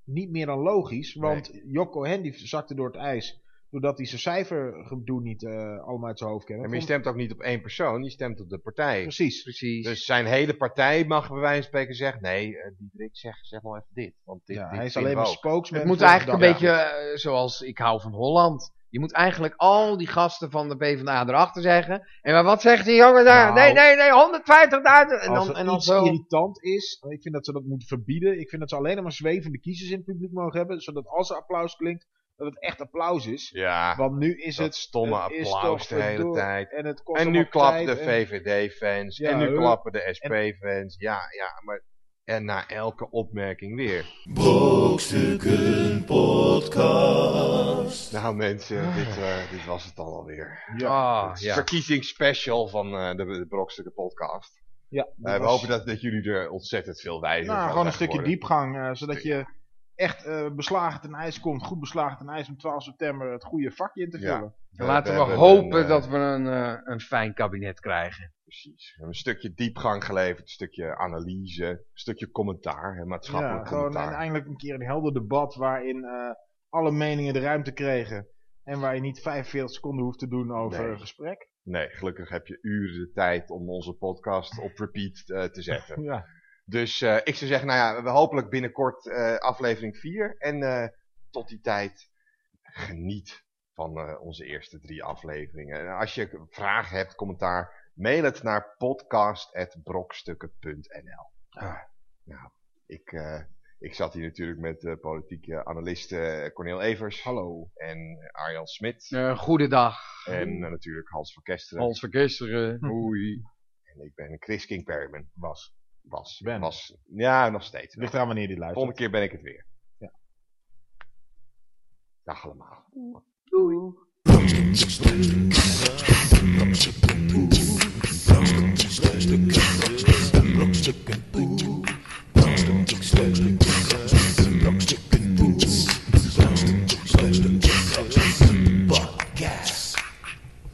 niet 0.03 0.29
meer 0.29 0.45
dan 0.45 0.59
logisch, 0.59 1.13
want 1.13 1.51
Jokko 1.67 2.03
Hen 2.05 2.21
die 2.21 2.47
zakte 2.47 2.75
door 2.75 2.88
het 2.88 2.95
ijs. 2.95 3.41
Doordat 3.69 3.97
hij 3.97 4.05
zijn 4.05 4.21
cijfergedoe 4.21 5.21
niet 5.21 5.43
eh, 5.43 5.79
allemaal 5.79 6.07
uit 6.07 6.17
zijn 6.17 6.29
hoofd 6.29 6.45
kent. 6.45 6.63
En 6.63 6.65
maar 6.69 6.75
je 6.77 6.83
stemt 6.83 7.07
ook 7.07 7.15
niet 7.15 7.31
op 7.31 7.39
één 7.41 7.62
persoon, 7.62 8.03
je 8.03 8.09
stemt 8.09 8.41
op 8.41 8.49
de 8.49 8.57
partij. 8.57 9.01
Precies. 9.01 9.43
Precies. 9.43 9.86
Dus 9.86 10.05
zijn 10.05 10.25
hele 10.25 10.55
partij 10.55 11.05
mag 11.05 11.29
bij 11.29 11.39
wijze 11.39 11.55
van 11.59 11.67
spreken 11.67 11.95
zeggen, 11.95 12.21
nee, 12.21 12.57
eh, 12.57 12.71
Diederik, 12.77 13.17
zeg, 13.17 13.36
zeg 13.41 13.62
nou 13.62 13.75
even 13.75 13.89
dit. 13.93 14.13
Want 14.23 14.41
dit, 14.45 14.55
Ja, 14.57 14.67
dit 14.69 14.77
hij 14.77 14.86
is 14.86 14.97
alleen 14.97 15.15
maar 15.15 15.27
spokesman. 15.27 15.79
het 15.79 15.89
moet 15.89 16.01
eigenlijk 16.01 16.41
een 16.43 16.51
beetje 16.51 16.69
eh, 16.69 17.15
zoals 17.17 17.62
ik 17.62 17.77
hou 17.77 18.01
van 18.01 18.12
Holland. 18.13 18.71
Je 18.93 18.99
moet 18.99 19.13
eigenlijk 19.13 19.53
al 19.58 19.97
die 19.97 20.08
gasten 20.08 20.51
van 20.51 20.69
de 20.69 20.77
PvdA 20.77 21.27
erachter 21.27 21.62
zeggen. 21.62 22.08
En 22.21 22.34
maar 22.34 22.43
wat 22.43 22.62
zegt 22.62 22.86
die 22.86 22.95
jongen 22.95 23.25
daar? 23.25 23.53
Nou, 23.53 23.73
nee, 23.73 23.73
nee, 23.73 23.95
nee, 23.95 24.10
150.000. 24.10 25.21
En 25.21 25.29
Als 25.29 25.47
dan, 25.47 25.56
en 25.56 25.65
dan 25.65 25.75
iets 25.75 25.86
zo. 25.86 26.03
irritant 26.03 26.63
is, 26.63 27.03
ik 27.10 27.21
vind 27.21 27.34
dat 27.34 27.45
ze 27.45 27.51
dat 27.51 27.63
moeten 27.63 27.88
verbieden. 27.88 28.39
Ik 28.39 28.49
vind 28.49 28.62
dat 28.62 28.69
ze 28.69 28.75
alleen 28.75 29.03
maar 29.03 29.12
zwevende 29.12 29.60
kiezers 29.60 29.89
in 29.89 29.95
het 29.95 30.06
publiek 30.06 30.32
mogen 30.32 30.58
hebben. 30.58 30.82
Zodat 30.82 31.08
als 31.08 31.29
er 31.29 31.36
applaus 31.36 31.75
klinkt, 31.75 32.08
dat 32.36 32.47
het 32.47 32.62
echt 32.62 32.82
applaus 32.82 33.27
is. 33.27 33.49
Ja, 33.53 33.95
Want 33.95 34.17
nu 34.17 34.36
is 34.41 34.56
dat 34.56 34.65
het... 34.65 34.75
stomme 34.75 35.15
het 35.15 35.23
applaus 35.23 35.88
de 35.88 36.01
hele 36.01 36.32
tijd. 36.32 36.71
En, 36.71 36.86
het 36.86 37.03
kost 37.03 37.21
En 37.21 37.32
nu 37.32 37.43
klappen 37.45 37.86
de 37.86 37.97
VVD-fans. 37.97 39.17
Ja, 39.17 39.29
en 39.29 39.38
nu 39.38 39.56
klappen 39.56 39.91
de 39.91 40.10
SP-fans. 40.12 40.95
Ja, 40.97 41.19
ja, 41.38 41.62
maar... 41.65 41.84
En 42.23 42.45
na 42.45 42.67
elke 42.67 43.10
opmerking 43.10 43.75
weer. 43.75 44.06
Brokstukken 44.34 46.03
Podcast. 46.06 47.92
Nou 48.13 48.36
mensen, 48.36 48.93
dit, 48.93 49.17
eh, 49.17 49.49
dit 49.52 49.65
was 49.65 49.86
het 49.86 49.95
dan 49.95 50.06
alweer. 50.06 50.63
Ah, 50.84 51.30
Het 51.30 51.39
ja. 51.39 51.54
Verkiezingsspecial 51.54 52.67
van 52.67 52.95
eh, 52.95 53.15
de, 53.15 53.26
de 53.26 53.45
Brokstukken 53.49 53.93
podcast. 53.93 54.62
Ja, 54.88 55.08
Eh, 55.23 55.38
we 55.38 55.45
hopen 55.45 55.67
dat, 55.67 55.86
dat 55.86 56.02
jullie 56.02 56.32
er 56.32 56.49
ontzettend 56.49 56.99
veel 57.02 57.21
wijzer 57.21 57.45
Nou, 57.52 57.62
van 57.62 57.69
gewoon 57.71 57.86
een 57.86 57.91
stukje 57.91 58.17
geworden. 58.17 58.38
diepgang. 58.38 58.78
eh, 58.78 58.89
zodat 58.93 59.23
je 59.23 59.45
echt 59.95 60.26
eh, 60.26 60.49
beslagen 60.52 61.02
ten 61.02 61.13
ijs 61.13 61.39
komt. 61.39 61.63
Goed 61.65 61.80
beslagen 61.80 62.17
ten 62.17 62.30
ijs 62.30 62.49
om 62.49 62.58
12 62.58 62.84
september 62.84 63.32
het 63.32 63.43
goede 63.43 63.71
vakje 63.71 64.04
in 64.04 64.10
te 64.10 64.19
Ja. 64.19 64.36
vullen. 64.36 64.56
Laten 64.88 65.13
we, 65.13 65.19
hopen 65.19 65.82
een, 65.82 65.88
dat 65.88 66.08
we 66.08 66.17
een, 66.17 66.47
eh, 66.47 66.78
een 66.84 66.99
fijn 66.99 67.34
kabinet 67.34 67.80
krijgen. 67.80 68.34
Precies. 68.43 68.86
We 68.88 68.91
hebben 68.95 69.08
een 69.08 69.19
stukje 69.19 69.54
diepgang 69.54 70.06
geleverd, 70.06 70.41
een 70.41 70.47
stukje 70.47 70.97
analyse, 70.97 71.65
een 71.67 71.80
stukje 71.93 72.32
commentaar, 72.32 72.95
hè, 72.95 73.06
maatschappelijk 73.06 73.62
Ja, 73.63 73.67
gewoon 73.67 73.84
commentaar. 73.84 74.13
en 74.13 74.19
eindelijk 74.19 74.47
een 74.47 74.58
keer 74.58 74.73
een 74.73 74.86
helder 74.86 75.13
debat 75.13 75.56
waarin 75.56 76.04
eh, 76.04 76.30
alle 76.73 76.91
meningen 76.91 77.33
de 77.33 77.39
ruimte 77.39 77.71
kregen. 77.71 78.27
En 78.63 78.79
waar 78.79 78.95
je 78.95 79.01
niet 79.01 79.21
45 79.21 79.71
seconden 79.71 80.05
hoeft 80.05 80.19
te 80.19 80.27
doen 80.27 80.51
over 80.51 80.81
Nee. 80.81 80.91
een 80.91 80.99
gesprek. 80.99 81.49
Nee, 81.63 81.89
gelukkig 81.89 82.29
heb 82.29 82.47
je 82.47 82.57
uren 82.62 82.99
de 82.99 83.12
tijd 83.12 83.49
om 83.49 83.69
onze 83.69 83.93
podcast 83.93 84.59
op 84.59 84.77
repeat 84.77 85.29
eh, 85.29 85.43
te 85.43 85.62
zetten. 85.62 86.01
Ja. 86.12 86.25
Dus 86.65 87.01
eh, 87.01 87.15
ik 87.15 87.36
zou 87.36 87.49
zeggen, 87.49 87.67
nou 87.67 87.79
ja, 87.79 88.03
we 88.03 88.09
hopelijk 88.09 88.49
binnenkort 88.49 89.07
eh, 89.07 89.36
aflevering 89.36 89.97
4. 89.97 90.36
En 90.38 90.91
tot 91.29 91.47
die 91.47 91.59
tijd, 91.59 92.09
geniet 92.62 93.43
van 93.73 94.17
onze 94.19 94.45
eerste 94.45 94.79
drie 94.79 95.03
afleveringen. 95.03 95.79
En 95.79 95.97
als 95.97 96.15
je 96.15 96.45
vragen 96.49 96.97
hebt, 96.97 97.15
commentaar, 97.15 97.91
mail 97.93 98.23
het 98.23 98.43
naar 98.43 98.75
podcast.brokstukken.nl 98.77 101.31
ah, 101.49 101.79
Nou, 102.23 102.49
ik, 102.86 103.12
ik 103.83 103.93
zat 103.93 104.13
hier 104.13 104.23
natuurlijk 104.23 104.59
met 104.59 104.83
eh, 104.85 104.95
politieke 104.99 105.65
analisten 105.65 106.43
eh, 106.43 106.53
Cornel 106.53 106.81
Evers. 106.81 107.23
Hallo. 107.23 107.69
En 107.73 107.97
eh, 107.97 108.43
Arjan 108.43 108.67
Smit. 108.67 109.17
goedendag. 109.35 110.25
En 110.25 110.59
natuurlijk 110.59 111.09
Hans 111.09 111.33
van 111.33 111.43
Kesteren. 111.43 111.83
Hans 111.83 111.99
van 111.99 112.09
Kesteren. 112.09 112.83
Oei. 112.91 113.41
En 113.83 114.05
ik 114.05 114.15
ben 114.15 114.37
Chris 114.39 114.65
King 114.65 114.83
Perryman. 114.83 115.29
Was. 115.33 115.75
Was. 116.01 116.41
Ben. 116.43 116.59
Was. 116.59 116.97
Ja, 117.05 117.49
nog 117.49 117.63
steeds. 117.63 117.95
Ligt 117.95 118.13
eraan 118.13 118.27
wanneer 118.27 118.47
die 118.47 118.57
luistert. 118.57 118.85
Volgende 118.85 118.99
keer 118.99 119.11
ben 119.11 119.23
ik 119.23 119.31
het 119.31 119.41
weer. 119.41 119.65
Ja. 119.97 120.13
Dag 122.23 122.45
allemaal. 122.45 122.85
Doei. 122.91 123.23
Doei. 123.43 124.01